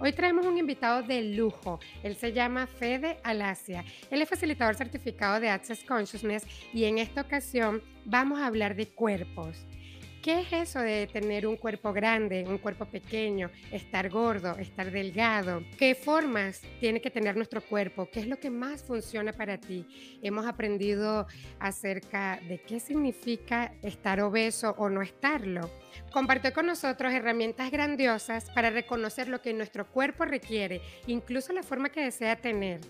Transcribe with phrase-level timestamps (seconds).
[0.00, 1.80] Hoy traemos un invitado de lujo.
[2.04, 3.84] Él se llama Fede Alasia.
[4.10, 8.86] Él es facilitador certificado de Access Consciousness y en esta ocasión vamos a hablar de
[8.86, 9.67] cuerpos.
[10.22, 15.62] ¿Qué es eso de tener un cuerpo grande, un cuerpo pequeño, estar gordo, estar delgado?
[15.78, 18.08] ¿Qué formas tiene que tener nuestro cuerpo?
[18.12, 19.86] ¿Qué es lo que más funciona para ti?
[20.20, 21.28] Hemos aprendido
[21.60, 25.70] acerca de qué significa estar obeso o no estarlo.
[26.12, 31.90] Compartió con nosotros herramientas grandiosas para reconocer lo que nuestro cuerpo requiere, incluso la forma
[31.90, 32.80] que desea tener.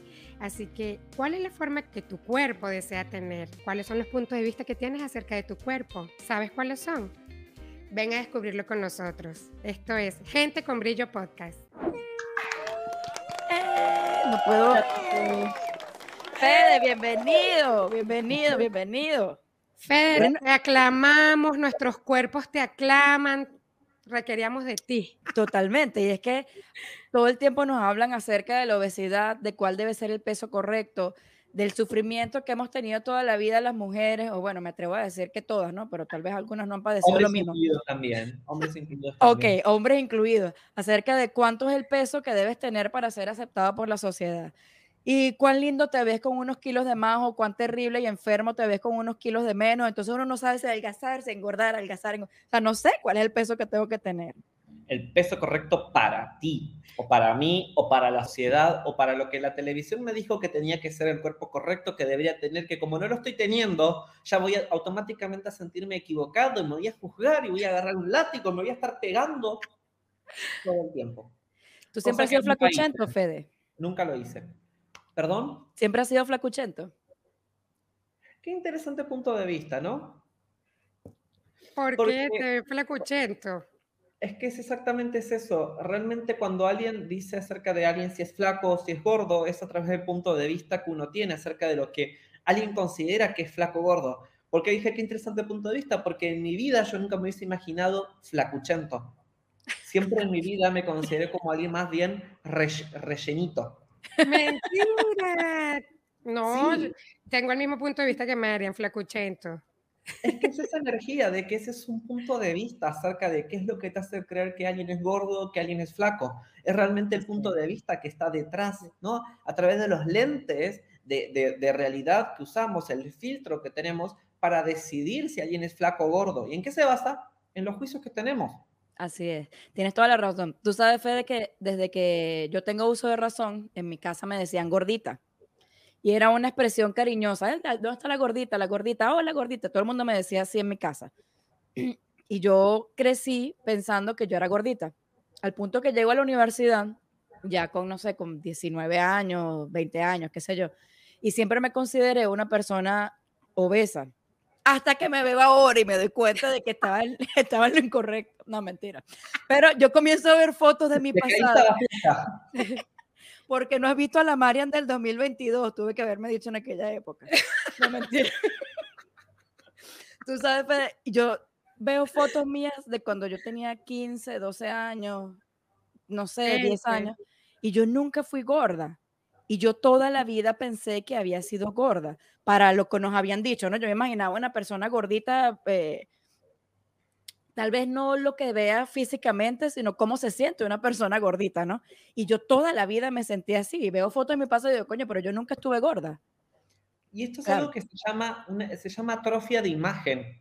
[0.40, 3.48] Así que, ¿cuál es la forma que tu cuerpo desea tener?
[3.64, 6.08] ¿Cuáles son los puntos de vista que tienes acerca de tu cuerpo?
[6.24, 7.10] ¿Sabes cuáles son?
[7.90, 9.50] Ven a descubrirlo con nosotros.
[9.62, 11.58] Esto es Gente con Brillo Podcast.
[13.50, 14.74] Eh, no puedo.
[16.34, 19.40] Fede, bienvenido, bienvenido, bienvenido.
[19.76, 23.48] Fede, te aclamamos, nuestros cuerpos te aclaman,
[24.04, 25.18] requeríamos de ti.
[25.34, 26.46] Totalmente, y es que
[27.10, 30.50] todo el tiempo nos hablan acerca de la obesidad, de cuál debe ser el peso
[30.50, 31.14] correcto,
[31.52, 35.02] del sufrimiento que hemos tenido toda la vida las mujeres, o bueno, me atrevo a
[35.02, 35.88] decir que todas, ¿no?
[35.88, 37.52] Pero tal vez algunas no han padecido lo mismo.
[37.54, 39.60] Incluidos también, hombres incluidos también.
[39.60, 43.74] Ok, hombres incluidos, acerca de cuánto es el peso que debes tener para ser aceptado
[43.74, 44.52] por la sociedad.
[45.10, 48.54] Y cuán lindo te ves con unos kilos de más o cuán terrible y enfermo
[48.54, 49.88] te ves con unos kilos de menos.
[49.88, 52.22] Entonces uno no sabe si adelgazar, si engordar, adelgazar.
[52.22, 54.34] O sea, no sé cuál es el peso que tengo que tener.
[54.88, 59.28] El peso correcto para ti, o para mí, o para la sociedad, o para lo
[59.28, 62.66] que la televisión me dijo que tenía que ser el cuerpo correcto, que debería tener,
[62.66, 66.88] que como no lo estoy teniendo, ya voy automáticamente a sentirme equivocado y me voy
[66.88, 69.60] a juzgar y voy a agarrar un látigo, me voy a estar pegando
[70.64, 71.32] todo el tiempo.
[71.92, 73.50] ¿Tú siempre has sido flacuchento, Fede?
[73.76, 74.48] Nunca lo hice.
[75.14, 75.68] ¿Perdón?
[75.74, 76.92] Siempre ha sido flacuchento.
[78.40, 80.24] Qué interesante punto de vista, ¿no?
[81.74, 83.64] ¿Por qué te flacuchento?
[84.20, 85.76] Es que es exactamente eso.
[85.80, 89.62] Realmente cuando alguien dice acerca de alguien si es flaco o si es gordo, es
[89.62, 93.32] a través del punto de vista que uno tiene acerca de lo que alguien considera
[93.32, 94.24] que es flaco o gordo.
[94.50, 96.02] ¿Por qué dije qué interesante punto de vista?
[96.02, 99.14] Porque en mi vida yo nunca me hubiese imaginado flacuchento.
[99.84, 103.78] Siempre en mi vida me consideré como alguien más bien rellenito.
[104.18, 105.82] Mentira.
[106.24, 106.72] No,
[107.30, 109.62] tengo el mismo punto de vista que Marian, flacuchento.
[110.22, 113.46] Es que es esa energía de que ese es un punto de vista acerca de
[113.46, 116.42] qué es lo que te hace creer que alguien es gordo, que alguien es flaco.
[116.64, 119.22] Es realmente el punto de vista que está detrás, ¿no?
[119.44, 124.62] A través de los lentes de, de realidad que usamos, el filtro que tenemos para
[124.62, 126.48] decidir si alguien es flaco o gordo.
[126.48, 127.30] ¿Y en qué se basa?
[127.54, 128.52] En los juicios que tenemos.
[128.96, 130.56] Así es, tienes toda la razón.
[130.62, 134.36] Tú sabes, Fede, que desde que yo tengo uso de razón, en mi casa me
[134.36, 135.20] decían gordita.
[136.08, 137.58] Y era una expresión cariñosa.
[137.62, 138.56] ¿Dónde está la gordita?
[138.56, 139.68] La gordita, oh, la gordita.
[139.68, 141.12] Todo el mundo me decía así en mi casa.
[142.30, 144.94] Y yo crecí pensando que yo era gordita.
[145.42, 146.86] Al punto que llego a la universidad,
[147.42, 150.70] ya con, no sé, con 19 años, 20 años, qué sé yo.
[151.20, 153.14] Y siempre me consideré una persona
[153.54, 154.08] obesa
[154.64, 157.78] hasta que me veo ahora y me doy cuenta de que estaba en, estaba lo
[157.78, 158.44] incorrecto.
[158.46, 159.04] No, mentira.
[159.46, 161.76] Pero yo comienzo a ver fotos de mi pasado.
[163.48, 166.92] Porque no has visto a la Marian del 2022, tuve que haberme dicho en aquella
[166.92, 167.26] época.
[167.80, 168.30] No, mentira.
[170.26, 171.38] Tú sabes, yo
[171.78, 175.34] veo fotos mías de cuando yo tenía 15, 12 años,
[176.06, 177.16] no sé, 10 años,
[177.62, 179.00] y yo nunca fui gorda.
[179.46, 183.42] Y yo toda la vida pensé que había sido gorda, para lo que nos habían
[183.42, 183.78] dicho, ¿no?
[183.78, 186.06] Yo me imaginaba una persona gordita, eh,
[187.58, 191.82] tal vez no lo que vea físicamente, sino cómo se siente una persona gordita, ¿no?
[192.14, 194.74] Y yo toda la vida me sentí así, y veo fotos de mi paso y
[194.74, 196.20] digo, coño, pero yo nunca estuve gorda.
[197.10, 198.46] Y esto es algo que se llama,
[198.80, 200.40] se llama atrofia de imagen.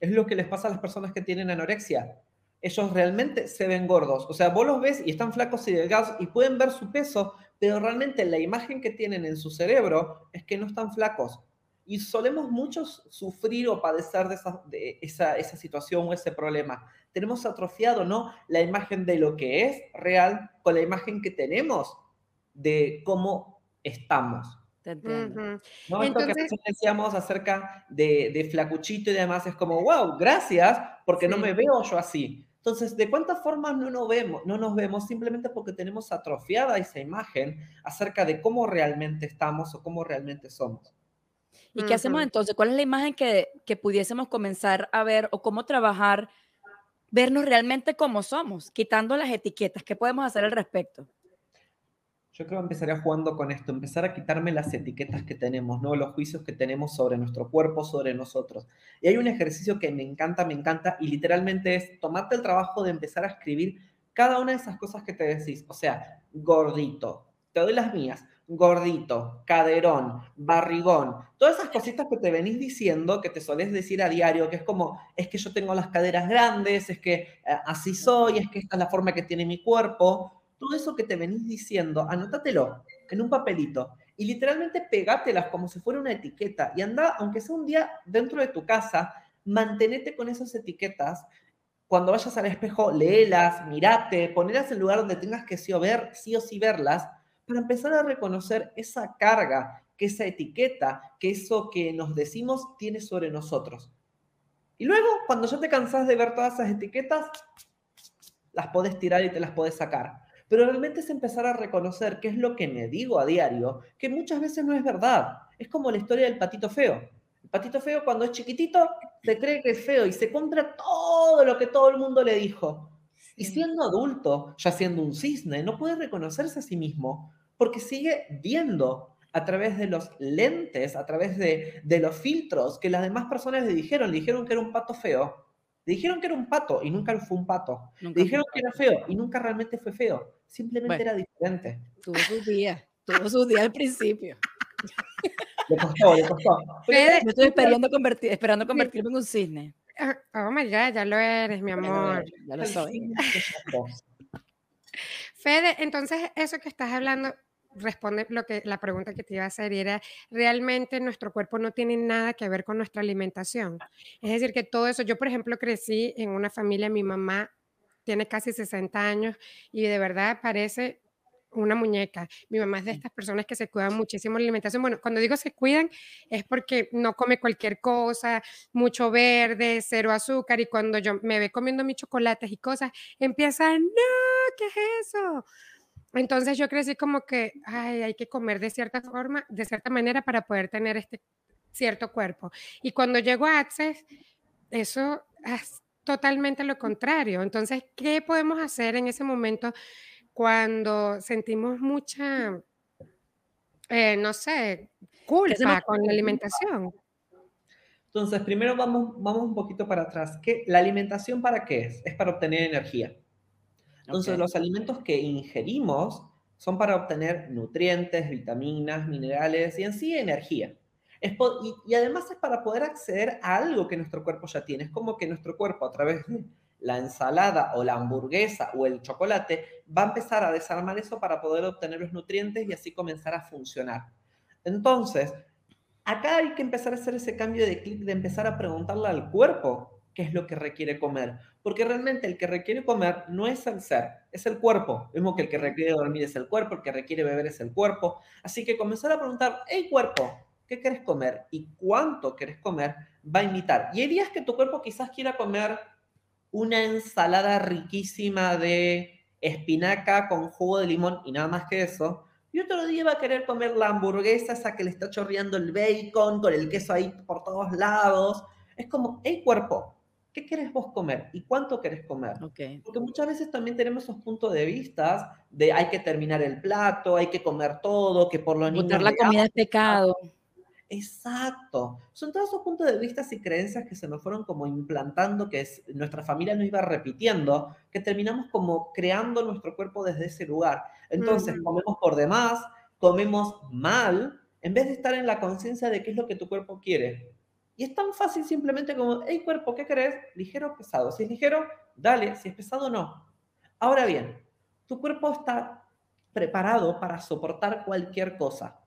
[0.00, 2.22] Es lo que les pasa a las personas que tienen anorexia.
[2.62, 4.24] Ellos realmente se ven gordos.
[4.30, 7.34] O sea, vos los ves y están flacos y delgados y pueden ver su peso,
[7.58, 11.40] pero realmente la imagen que tienen en su cerebro es que no están flacos.
[11.84, 16.86] Y solemos muchos sufrir o padecer de, esa, de esa, esa, situación o ese problema.
[17.12, 18.32] Tenemos atrofiado, ¿no?
[18.48, 21.96] La imagen de lo que es real con la imagen que tenemos
[22.54, 24.58] de cómo estamos.
[24.82, 25.60] Te entiendo.
[25.88, 26.02] ¿No?
[26.02, 26.32] Esto que
[26.66, 31.82] decíamos acerca de, de, flacuchito y demás es como, wow, gracias, porque no me veo
[31.82, 32.46] yo así.
[32.56, 34.42] Entonces, ¿de cuántas formas no nos vemos?
[34.46, 39.82] No nos vemos simplemente porque tenemos atrofiada esa imagen acerca de cómo realmente estamos o
[39.82, 40.94] cómo realmente somos.
[41.74, 42.54] ¿Y qué hacemos entonces?
[42.54, 46.28] ¿Cuál es la imagen que, que pudiésemos comenzar a ver o cómo trabajar,
[47.10, 49.82] vernos realmente como somos, quitando las etiquetas?
[49.82, 51.06] ¿Qué podemos hacer al respecto?
[52.34, 55.94] Yo creo que empezaría jugando con esto, empezar a quitarme las etiquetas que tenemos, ¿no?
[55.94, 58.66] Los juicios que tenemos sobre nuestro cuerpo, sobre nosotros.
[59.02, 62.82] Y hay un ejercicio que me encanta, me encanta, y literalmente es tomarte el trabajo
[62.82, 63.80] de empezar a escribir
[64.14, 65.66] cada una de esas cosas que te decís.
[65.68, 68.24] O sea, gordito, te doy las mías,
[68.56, 74.08] gordito, caderón, barrigón, todas esas cositas que te venís diciendo, que te solés decir a
[74.08, 77.94] diario, que es como, es que yo tengo las caderas grandes, es que eh, así
[77.94, 81.16] soy, es que esta es la forma que tiene mi cuerpo todo eso que te
[81.16, 86.82] venís diciendo, anótatelo en un papelito y literalmente pegátelas como si fuera una etiqueta y
[86.82, 89.12] anda, aunque sea un día dentro de tu casa,
[89.44, 91.26] mantenete con esas etiquetas.
[91.88, 95.80] Cuando vayas al espejo, léelas, mirate, ponerlas en el lugar donde tengas que sí o,
[95.80, 97.08] ver, sí o sí verlas,
[97.46, 103.00] para empezar a reconocer esa carga que esa etiqueta, que eso que nos decimos tiene
[103.00, 103.90] sobre nosotros.
[104.78, 107.30] Y luego, cuando ya te cansás de ver todas esas etiquetas,
[108.52, 110.22] las podés tirar y te las podés sacar
[110.52, 114.10] pero realmente es empezar a reconocer qué es lo que me digo a diario, que
[114.10, 115.38] muchas veces no es verdad.
[115.58, 117.08] Es como la historia del patito feo.
[117.42, 118.86] El patito feo cuando es chiquitito
[119.22, 122.34] se cree que es feo y se compra todo lo que todo el mundo le
[122.34, 122.90] dijo.
[123.36, 128.26] Y siendo adulto, ya siendo un cisne, no puede reconocerse a sí mismo porque sigue
[128.42, 133.26] viendo a través de los lentes, a través de, de los filtros que las demás
[133.30, 135.42] personas le dijeron, le dijeron que era un pato feo
[135.84, 137.80] le dijeron que era un pato y nunca fue un pato.
[138.00, 140.32] le dijeron que era feo y nunca realmente fue feo.
[140.46, 141.80] Simplemente era diferente.
[142.02, 144.36] Tuvo sus días, tuvo sus días al principio.
[145.68, 146.58] Le costó, le costó.
[146.86, 149.74] Yo estoy esperando, convertir, esperando convertirme en un cisne.
[150.34, 152.24] Oh my God, ya lo eres, mi amor.
[152.46, 153.12] Ya lo soy.
[155.36, 157.34] Fede, entonces eso que estás hablando,
[157.74, 160.00] responde lo que la pregunta que te iba a hacer y era
[160.30, 163.78] realmente nuestro cuerpo no tiene nada que ver con nuestra alimentación.
[164.20, 167.50] Es decir, que todo eso, yo por ejemplo crecí en una familia, mi mamá
[168.04, 169.36] tiene casi 60 años
[169.70, 171.01] y de verdad parece
[171.52, 172.28] una muñeca.
[172.48, 174.82] Mi mamá es de estas personas que se cuidan muchísimo la alimentación.
[174.82, 175.90] Bueno, cuando digo se cuidan
[176.30, 181.50] es porque no come cualquier cosa, mucho verde, cero azúcar y cuando yo me ve
[181.50, 183.86] comiendo mis chocolates y cosas, empieza, no,
[184.56, 184.74] ¿qué es
[185.08, 185.44] eso?
[186.14, 190.22] Entonces yo crecí como que ay, hay que comer de cierta forma, de cierta manera
[190.22, 191.20] para poder tener este
[191.72, 192.52] cierto cuerpo.
[192.82, 194.04] Y cuando llego a Access,
[194.70, 197.42] eso es totalmente lo contrario.
[197.42, 199.72] Entonces, ¿qué podemos hacer en ese momento
[200.32, 202.60] cuando sentimos mucha,
[203.88, 204.90] eh, no sé,
[205.26, 206.92] culpa con la alimentación?
[208.06, 210.38] Entonces, primero vamos, vamos un poquito para atrás.
[210.42, 212.02] ¿Qué, ¿La alimentación para qué es?
[212.04, 213.16] Es para obtener energía.
[214.06, 216.26] Entonces, los alimentos que ingerimos
[216.58, 220.76] son para obtener nutrientes, vitaminas, minerales y en sí energía.
[221.20, 224.84] y, además es para poder acceder a algo que nuestro cuerpo ya tiene.
[224.84, 226.44] Es como que nuestro cuerpo a través de
[226.82, 231.40] la ensalada o la hamburguesa o el chocolate va a empezar a desarmar eso para
[231.40, 234.02] poder obtener los nutrientes y así comenzar a funcionar.
[234.64, 235.32] Entonces,
[236.04, 239.30] acá hay que empezar a hacer ese cambio de clic, de empezar a preguntarle al
[239.30, 241.38] cuerpo qué es lo que requiere comer.
[241.62, 245.10] Porque realmente el que requiere comer no es el ser, es el cuerpo.
[245.14, 247.72] Mismo que el que requiere dormir es el cuerpo, el que requiere beber es el
[247.72, 248.20] cuerpo.
[248.42, 251.46] Así que comenzar a preguntar, hey cuerpo, ¿qué quieres comer?
[251.50, 253.90] Y cuánto quieres comer va a imitar.
[253.94, 255.78] Y hay días que tu cuerpo quizás quiera comer
[256.52, 262.24] una ensalada riquísima de espinaca con jugo de limón y nada más que eso.
[262.52, 265.72] Y otro día va a querer comer la hamburguesa esa que le está chorreando el
[265.72, 268.44] bacon con el queso ahí por todos lados.
[268.76, 269.96] Es como, hey cuerpo,
[270.32, 272.38] ¿Qué querés vos comer y cuánto querés comer?
[272.38, 277.16] Porque muchas veces también tenemos esos puntos de vista de hay que terminar el plato,
[277.16, 279.02] hay que comer todo, que por lo menos...
[279.02, 280.16] la comida es pecado.
[280.94, 282.00] Exacto.
[282.12, 285.66] Son todos esos puntos de vista y creencias que se nos fueron como implantando, que
[285.94, 290.82] nuestra familia nos iba repitiendo, que terminamos como creando nuestro cuerpo desde ese lugar.
[291.08, 292.62] Entonces, comemos por demás,
[292.98, 296.46] comemos mal, en vez de estar en la conciencia de qué es lo que tu
[296.46, 297.34] cuerpo quiere.
[297.74, 300.14] Y es tan fácil simplemente como, hey cuerpo, ¿qué crees?
[300.34, 301.10] ¿Ligero o pesado?
[301.10, 301.64] Si es ligero,
[301.96, 303.24] dale, si es pesado, no.
[303.78, 304.38] Ahora bien,
[304.86, 305.88] tu cuerpo está
[306.34, 308.81] preparado para soportar cualquier cosa.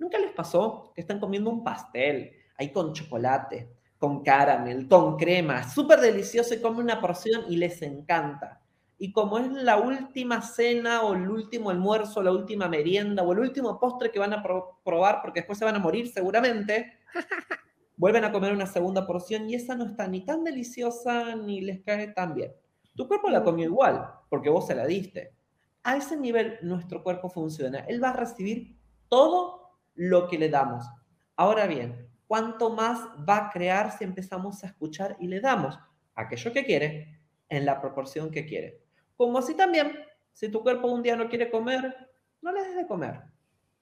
[0.00, 5.68] ¿Nunca les pasó que están comiendo un pastel ahí con chocolate, con caramel, con crema,
[5.68, 8.62] súper delicioso y comen una porción y les encanta?
[8.96, 13.40] Y como es la última cena o el último almuerzo, la última merienda o el
[13.40, 16.98] último postre que van a probar porque después se van a morir seguramente,
[17.98, 21.82] vuelven a comer una segunda porción y esa no está ni tan deliciosa ni les
[21.82, 22.52] cae tan bien.
[22.96, 25.34] Tu cuerpo la comió igual, porque vos se la diste.
[25.82, 27.80] A ese nivel nuestro cuerpo funciona.
[27.80, 28.76] Él va a recibir
[29.08, 29.59] todo
[30.00, 30.88] lo que le damos.
[31.36, 35.78] Ahora bien, ¿cuánto más va a crear si empezamos a escuchar y le damos
[36.14, 38.80] aquello que quiere en la proporción que quiere?
[39.14, 39.92] Como así también,
[40.32, 41.94] si tu cuerpo un día no quiere comer,
[42.40, 43.20] no le des de comer.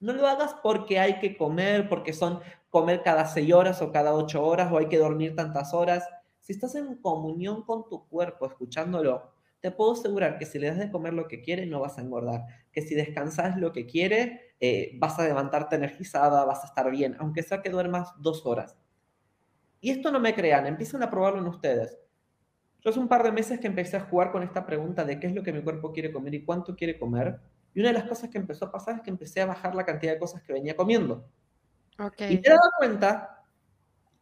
[0.01, 4.13] No lo hagas porque hay que comer, porque son comer cada seis horas o cada
[4.13, 6.05] ocho horas o hay que dormir tantas horas.
[6.41, 10.79] Si estás en comunión con tu cuerpo, escuchándolo, te puedo asegurar que si le das
[10.79, 12.45] de comer lo que quiere, no vas a engordar.
[12.73, 17.17] Que si descansas lo que quiere, eh, vas a levantarte energizada, vas a estar bien,
[17.21, 18.77] aunque sea que duermas dos horas.
[19.81, 21.99] Y esto no me crean, empiecen a probarlo en ustedes.
[22.81, 25.29] Yo hace un par de meses que empecé a jugar con esta pregunta de qué
[25.29, 27.41] es lo que mi cuerpo quiere comer y cuánto quiere comer.
[27.75, 29.85] Y una de las cosas que empezó a pasar es que empecé a bajar la
[29.85, 31.29] cantidad de cosas que venía comiendo.
[32.19, 33.45] Y me he dado cuenta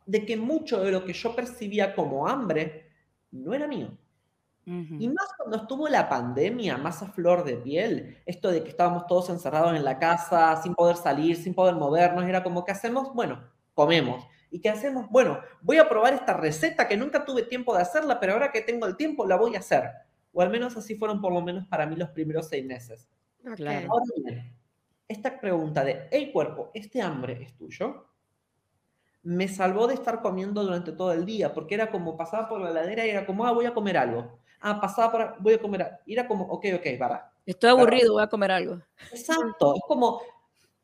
[0.07, 2.91] de que mucho de lo que yo percibía como hambre
[3.31, 3.97] no era mío.
[4.69, 9.07] Y más cuando estuvo la pandemia, más a flor de piel, esto de que estábamos
[9.07, 13.15] todos encerrados en la casa, sin poder salir, sin poder movernos, era como, ¿qué hacemos?
[13.15, 13.45] Bueno,
[13.75, 14.27] comemos.
[14.51, 15.09] ¿Y qué hacemos?
[15.09, 18.61] Bueno, voy a probar esta receta que nunca tuve tiempo de hacerla, pero ahora que
[18.61, 19.85] tengo el tiempo la voy a hacer.
[20.33, 23.09] O al menos así fueron por lo menos para mí los primeros seis meses.
[23.55, 23.89] Claro.
[23.89, 24.53] Ahora bien,
[25.07, 28.09] esta pregunta de, hey cuerpo, ¿este hambre es tuyo?
[29.23, 32.71] Me salvó de estar comiendo durante todo el día, porque era como pasaba por la
[32.71, 34.41] heladera y era como, ah, voy a comer algo.
[34.69, 37.33] Ah, pasaba por, voy a comer, y era como, ok, ok, para.
[37.47, 38.83] Estoy aburrido, voy a comer algo.
[39.13, 40.21] Exacto, es como,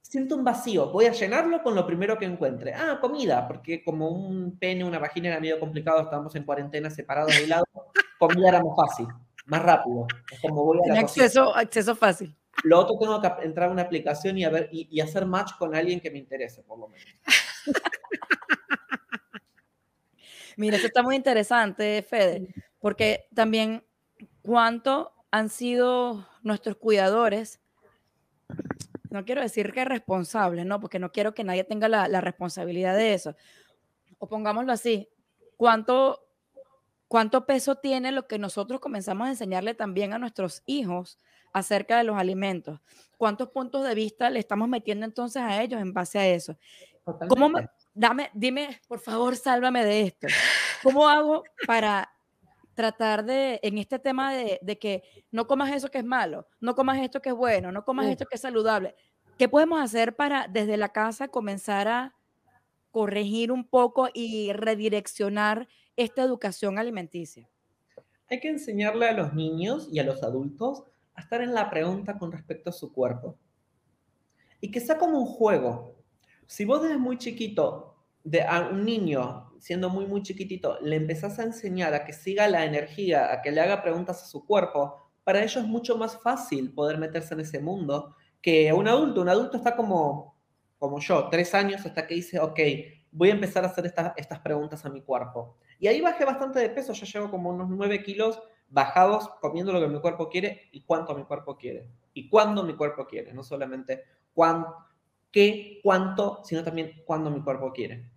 [0.01, 2.73] siento un vacío, voy a llenarlo con lo primero que encuentre.
[2.73, 7.37] Ah, comida, porque como un pene, una vagina era medio complicado, estábamos en cuarentena separados
[7.37, 7.65] de lado,
[8.21, 9.09] comida era más fácil,
[9.47, 10.07] más rápido.
[10.31, 12.37] Es como voy a acceso, acceso fácil.
[12.63, 15.75] Lo otro tengo que entrar a una aplicación y, a ver, y, hacer match con
[15.75, 17.05] alguien que me interese, por lo menos.
[20.57, 22.47] Mira, esto está muy interesante, Fede,
[22.83, 23.85] porque también
[24.43, 27.61] cuánto han sido nuestros cuidadores,
[29.09, 30.81] no quiero decir que responsables, ¿no?
[30.81, 33.37] Porque no quiero que nadie tenga la, la responsabilidad de eso.
[34.19, 35.09] O pongámoslo así,
[35.57, 36.27] cuánto,
[37.07, 41.19] cuánto peso tiene lo que nosotros comenzamos a enseñarle también a nuestros hijos
[41.53, 42.81] acerca de los alimentos.
[43.17, 46.59] ¿Cuántos puntos de vista le estamos metiendo entonces a ellos en base a eso?
[47.29, 47.53] ¿Cómo
[47.95, 50.27] dame, dime, por favor, sálvame de esto.
[50.83, 52.13] ¿Cómo hago para
[52.75, 57.01] tratar de, en este tema de, que no comas eso que es malo, no comas
[57.01, 58.95] esto que es bueno, no comas esto que es saludable?
[59.39, 62.15] ¿Qué podemos hacer para desde la casa comenzar a
[62.91, 67.49] corregir un poco y redireccionar esta educación alimenticia?
[68.29, 72.19] Hay que enseñarle a los niños y a los adultos a estar en la pregunta
[72.19, 73.39] con respecto a su cuerpo.
[74.61, 75.97] Y que sea como un juego.
[76.47, 81.39] Si vos desde muy chiquito, de a un niño, siendo muy, muy chiquitito, le empezás
[81.39, 84.97] a enseñar a que siga la energía, a que le haga preguntas a su cuerpo,
[85.23, 89.21] para ellos es mucho más fácil poder meterse en ese mundo que un adulto.
[89.21, 90.37] Un adulto está como,
[90.81, 92.59] como yo, tres años hasta que dice, ok,
[93.13, 95.57] voy a empezar a hacer estas, estas preguntas a mi cuerpo.
[95.79, 99.81] Y ahí bajé bastante de peso, ya llevo como unos nueve kilos bajados comiendo lo
[99.81, 101.89] que mi cuerpo quiere y cuánto mi cuerpo quiere.
[102.15, 104.03] Y cuándo mi cuerpo quiere, no solamente
[104.35, 104.75] cuánto,
[105.31, 108.11] qué, cuánto, sino también cuándo mi cuerpo quiere.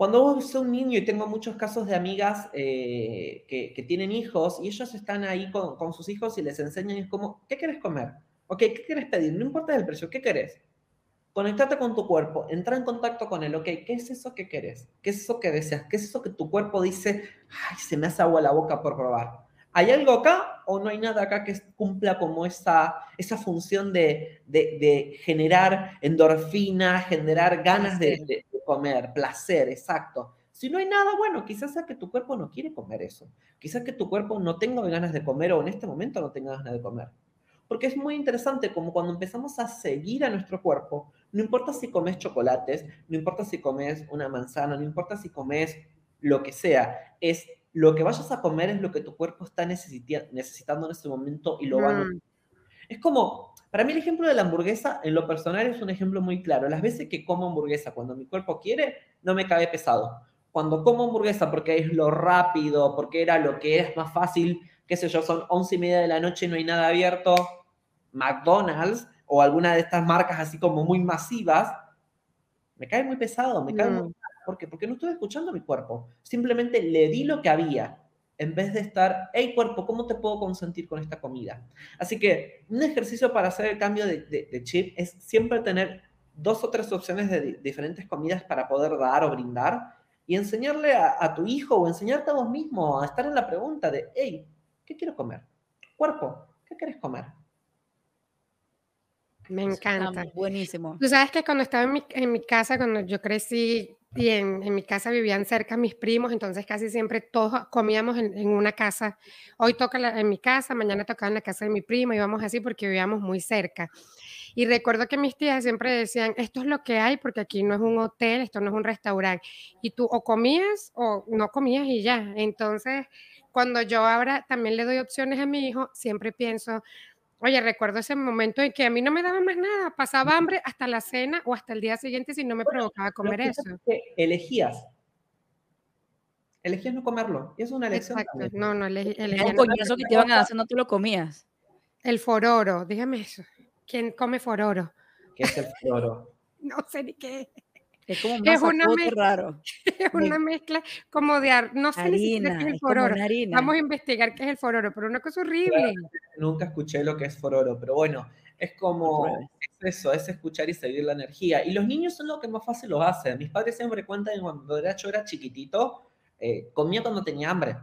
[0.00, 4.58] Cuando vos sos un niño, y tengo muchos casos de amigas eh, que, tienen hijos,
[4.62, 7.58] y ellos están ahí con, con, sus hijos y les enseñan, y es como, ¿qué
[7.58, 8.12] quieres comer?
[8.46, 9.34] Ok, ¿qué quieres pedir?
[9.34, 10.58] No importa el precio, ¿qué querés?
[11.34, 14.88] Conectate con tu cuerpo, entra en contacto con él, ok, ¿qué es eso que querés?
[15.02, 15.84] ¿Qué es eso que deseas?
[15.90, 17.24] ¿Qué es eso que tu cuerpo dice,
[17.68, 19.50] ay, se me hace agua la boca por probar?
[19.72, 24.42] ¿Hay algo acá o no hay nada acá que cumpla como esa, esa función de,
[24.46, 30.32] de, generar endorfina, generar ganas de, de, comer, placer, exacto?
[30.52, 33.28] Si no hay nada, bueno, quizás sea que tu cuerpo no quiere comer eso.
[33.58, 36.56] Quizás que tu cuerpo no tenga ganas de comer o en este momento no tenga
[36.56, 37.08] ganas de comer.
[37.66, 41.90] Porque es muy interesante como cuando empezamos a seguir a nuestro cuerpo, no importa si
[41.90, 45.76] comes chocolates, no importa si comes una manzana, no importa si comes
[46.20, 49.66] lo que sea, es lo que vayas a comer es lo que tu cuerpo está
[49.66, 52.04] necesitando en este momento y lo va a...
[52.04, 52.20] Mm.
[52.88, 56.20] Es como, para mí el ejemplo de la hamburguesa en lo personal es un ejemplo
[56.20, 56.68] muy claro.
[56.68, 60.20] Las veces que como hamburguesa cuando mi cuerpo quiere, no me cae pesado.
[60.50, 64.96] Cuando como hamburguesa porque es lo rápido, porque era lo que es más fácil, qué
[64.96, 67.36] sé yo, son once y media de la noche no hay nada abierto,
[68.12, 71.72] McDonald's o alguna de estas marcas así como muy masivas,
[72.76, 74.12] me cae muy pesado, me cae muy mm.
[74.44, 74.66] ¿Por qué?
[74.66, 76.08] Porque no estoy escuchando a mi cuerpo.
[76.22, 77.98] Simplemente le di lo que había
[78.40, 81.62] en vez de estar, hey cuerpo, ¿cómo te puedo consentir con esta comida?
[81.98, 86.70] Así que un ejercicio para hacer el cambio de, chip es siempre tener dos o
[86.70, 89.94] tres opciones de diferentes comidas para poder dar o brindar
[90.26, 93.90] y enseñarle a, tu hijo o enseñarte a vos mismo a estar en la pregunta
[93.90, 94.48] de, hey,
[94.86, 95.42] ¿qué quiero comer?
[95.94, 97.26] Cuerpo, ¿qué quieres comer?
[99.50, 100.24] Me encanta.
[100.34, 100.96] buenísimo.
[100.98, 104.62] Tú sabes que cuando estaba en mi, en mi casa, cuando yo crecí y en,
[104.64, 108.72] en, mi casa vivían cerca mis primos, entonces casi siempre todos comíamos en, en una
[108.72, 109.18] casa.
[109.56, 112.60] Hoy toca en mi casa, mañana tocaba en la casa de mi primo, íbamos así
[112.60, 113.88] porque vivíamos muy cerca.
[114.54, 117.74] Y recuerdo que mis tías siempre decían, esto es lo que hay porque aquí no
[117.74, 119.46] es un hotel, esto no es un restaurante.
[119.82, 122.32] Y tú o comías o no comías y ya.
[122.36, 123.06] Entonces,
[123.52, 126.82] cuando yo ahora también le doy opciones a mi hijo, siempre pienso,
[127.40, 130.60] oye, recuerdo ese momento en que a mí no me daba más nada, pasaba hambre
[130.64, 133.62] hasta la cena o hasta el día siguiente si no me provocaba comer eso.
[134.16, 134.86] elegías.
[136.62, 137.54] Elegías no comerlo.
[137.56, 138.18] Y es una elección.
[138.18, 138.48] Exacto.
[138.52, 141.46] No, no, elegí, elegí El coñazo que te iban a hacer, no tú lo comías.
[142.02, 143.42] El fororo, dígame eso.
[143.86, 144.92] ¿Quién come fororo?
[145.34, 146.34] ¿Qué es el fororo?
[146.60, 147.50] no sé ni qué.
[148.06, 149.60] Es como un es una raro.
[149.98, 153.14] Es una mezcla como de, no sé ni qué es el fororo.
[153.50, 155.94] Vamos a investigar qué es el fororo, pero una cosa horrible.
[156.40, 158.28] Nunca escuché lo que es fororo, pero bueno,
[158.58, 161.64] es como es eso, es escuchar y seguir la energía.
[161.64, 163.38] Y los niños son lo que más fácil lo hacen.
[163.38, 167.76] Mis padres siempre cuentan que cuando era, yo era chiquitito, eh, comía cuando tenía hambre.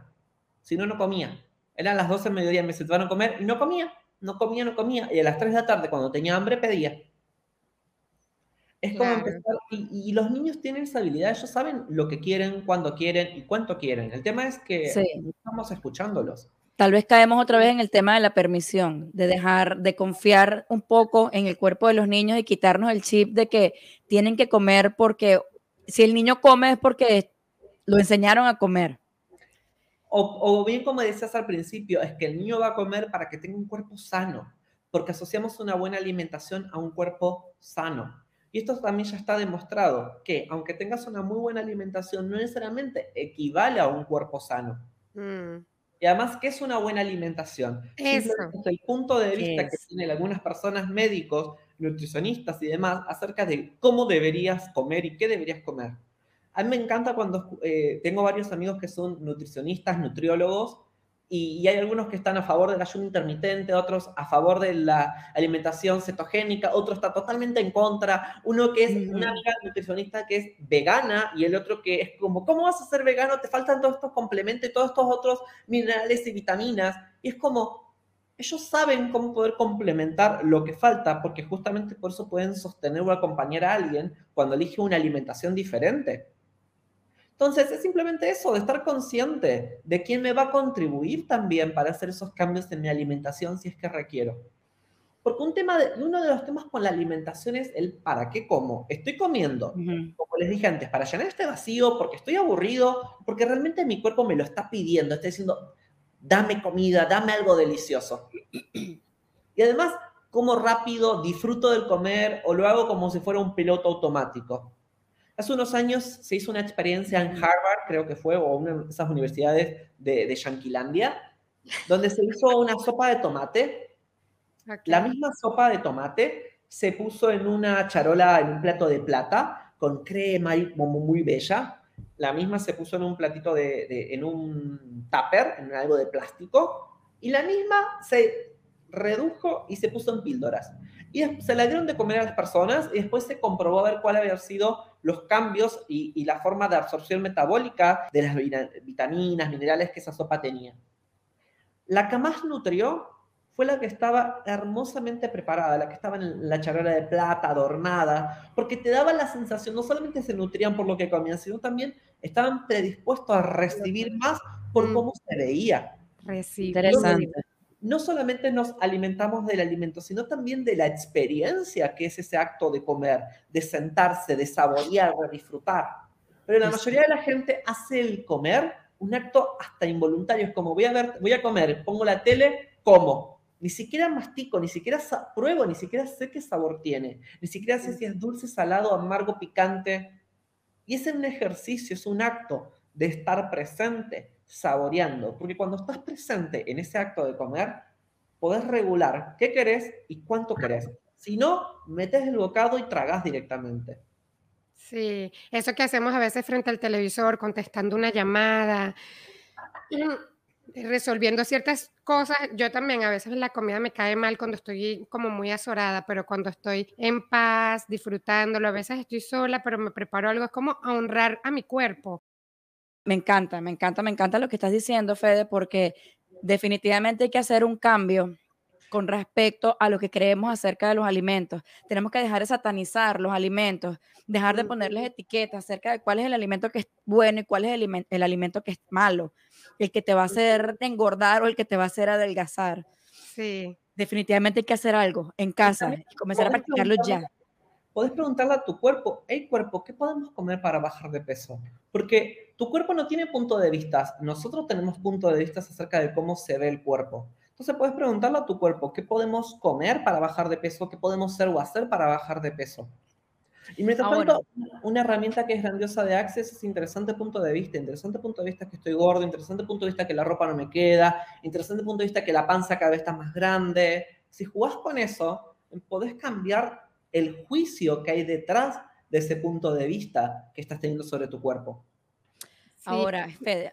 [0.60, 1.44] Si no, no comía.
[1.74, 4.74] Eran las 12 del mediodía, me sentaban a comer y no comía no comía, no
[4.74, 7.00] comía, y a las 3 de la tarde, cuando tenía hambre, pedía.
[8.80, 12.94] Es como empezar, y, los niños tienen esa habilidad, ellos saben lo que quieren, cuándo
[12.94, 14.12] quieren y cuánto quieren.
[14.12, 16.48] El tema es que estamos escuchándolos.
[16.78, 20.64] Tal vez caemos otra vez en el tema de la permisión, de dejar, de confiar
[20.68, 23.74] un poco en el cuerpo de los niños y quitarnos el chip de que
[24.06, 25.40] tienen que comer porque
[25.88, 27.32] si el niño come es porque
[27.84, 29.00] lo enseñaron a comer.
[30.08, 33.38] O, bien como decías al principio, es que el niño va a comer para que
[33.38, 34.48] tenga un cuerpo sano,
[34.92, 38.22] porque asociamos una buena alimentación a un cuerpo sano.
[38.52, 43.08] Y esto también ya está demostrado, que aunque tengas una muy buena alimentación, no necesariamente
[43.16, 44.78] equivale a un cuerpo sano.
[45.14, 45.64] Mm.
[46.00, 47.82] Y además, ¿qué es una buena alimentación?
[47.96, 48.32] Eso.
[48.52, 53.76] Es el punto de vista que tienen algunas personas médicos, nutricionistas y demás acerca de
[53.80, 55.92] cómo deberías comer y qué deberías comer.
[56.52, 60.78] A mí me encanta cuando eh, tengo varios amigos que son nutricionistas, nutriólogos,
[61.30, 65.30] y, hay algunos que están a favor del ayuno intermitente, otros a favor de la
[65.34, 70.68] alimentación cetogénica, otro está totalmente en contra, uno que es una amiga nutricionista que es
[70.68, 73.38] vegana y el otro que es como, ¿cómo vas a ser vegano?
[73.40, 76.96] Te faltan todos estos complementos y todos estos otros minerales y vitaminas.
[77.20, 77.94] Y es como,
[78.38, 83.10] ellos saben cómo poder complementar lo que falta, porque justamente por eso pueden sostener o
[83.10, 86.37] acompañar a alguien cuando elige una alimentación diferente.
[87.40, 91.92] Entonces, es simplemente eso, de estar consciente de quién me va a contribuir también para
[91.92, 94.42] hacer esos cambios en mi alimentación si es que requiero.
[95.22, 98.48] Porque un tema de, uno de los temas con la alimentación es el para qué
[98.48, 98.86] como.
[98.88, 103.86] Estoy comiendo, como les dije antes, para llenar este vacío, porque estoy aburrido, porque realmente
[103.86, 105.74] mi cuerpo me lo está pidiendo, está diciendo,
[106.18, 108.30] dame comida, dame algo delicioso.
[108.72, 109.94] Y además,
[110.30, 114.72] como rápido, disfruto del comer o lo hago como si fuera un piloto automático.
[115.38, 118.90] Hace unos años se hizo una experiencia en Harvard, creo que fue, o una de
[118.90, 121.16] esas universidades de, de Yanquilandia,
[121.86, 123.96] donde se hizo una sopa de tomate.
[124.86, 129.74] La misma sopa de tomate se puso en una charola, en un plato de plata,
[129.78, 131.82] con crema y como muy bella.
[132.16, 136.98] La misma se puso en un platito de, en un tupper, en algo de plástico.
[137.20, 138.56] Y la misma se
[138.88, 140.72] redujo y se puso en píldoras.
[141.12, 144.00] Y se la dieron de comer a las personas y después se comprobó a ver
[144.02, 148.34] cuál había sido los cambios y, la forma de absorción metabólica de las
[148.82, 150.74] vitaminas, minerales que esa sopa tenía.
[151.86, 153.08] La que más nutrió
[153.54, 158.52] fue la que estaba hermosamente preparada, la que estaba en la charrera de plata, adornada,
[158.54, 161.94] porque te daba la sensación, no solamente se nutrían por lo que comían, sino también
[162.20, 164.38] estaban predispuestos a recibir más
[164.72, 164.94] por mm.
[164.94, 165.96] cómo se veía.
[166.68, 167.30] Interesante
[167.80, 172.70] no solamente nos alimentamos del alimento, sino también de la experiencia que es ese acto
[172.70, 175.86] de comer, de sentarse, de saborear, de disfrutar.
[176.44, 180.46] Pero la mayoría de la gente hace el comer un acto hasta involuntario.
[180.46, 183.38] Es como voy a ver, voy a comer, pongo la tele, como.
[183.60, 185.00] Ni siquiera mastico, ni siquiera
[185.34, 189.38] pruebo, ni siquiera sé qué sabor tiene, ni siquiera sé si es dulce, salado, amargo,
[189.38, 190.12] picante.
[190.86, 196.68] Y es un ejercicio, es un acto de estar presente, saboreando, porque cuando estás presente
[196.70, 197.74] en ese acto de comer,
[198.40, 200.90] podés regular qué querés y cuánto querés.
[201.16, 203.98] Si no, metes el bocado y tragas directamente.
[204.74, 208.94] Sí, eso que hacemos a veces frente al televisor, contestando una llamada,
[210.74, 212.38] resolviendo ciertas cosas.
[212.54, 216.24] Yo también a veces la comida me cae mal cuando estoy como muy azorada, pero
[216.24, 220.78] cuando estoy en paz, disfrutándolo, a veces estoy sola, pero me preparo algo, es como
[220.84, 222.22] honrar a mi cuerpo.
[223.08, 225.94] Me encanta, me encanta, me encanta lo que estás diciendo, Fede, porque
[226.42, 228.36] definitivamente hay que hacer un cambio
[228.90, 231.62] con respecto a lo que creemos acerca de los alimentos.
[231.88, 236.26] Tenemos que dejar de satanizar los alimentos, dejar de ponerles etiquetas acerca de cuál es
[236.26, 239.32] el alimento que es bueno y cuál es el, el alimento que es malo,
[239.78, 242.84] el que te va a hacer engordar o el que te va a hacer adelgazar.
[243.34, 243.74] Sí.
[243.94, 247.22] Definitivamente hay que hacer algo en casa y comenzar a practicarlo ya.
[247.94, 251.58] Puedes preguntarle a tu cuerpo, hey cuerpo, ¿qué podemos comer para bajar de peso?
[251.90, 256.12] Porque tu cuerpo no tiene punto de vista, nosotros tenemos punto de vista acerca de
[256.12, 257.28] cómo se ve el cuerpo.
[257.50, 260.88] Entonces puedes preguntarle a tu cuerpo, ¿qué podemos comer para bajar de peso?
[260.88, 262.88] ¿Qué podemos hacer o hacer para bajar de peso?
[263.76, 264.44] Y mientras tanto,
[264.82, 267.78] una herramienta que es grandiosa de Access es interesante punto de vista.
[267.78, 270.56] Interesante punto de vista que estoy gordo, interesante punto de vista que la ropa no
[270.56, 274.04] me queda, interesante punto de vista que la panza cada vez está más grande.
[274.30, 275.54] Si jugás con eso,
[275.88, 281.04] podés cambiar el juicio que hay detrás de ese punto de vista que estás teniendo
[281.04, 281.84] sobre tu cuerpo.
[282.88, 283.70] Ahora, Fede,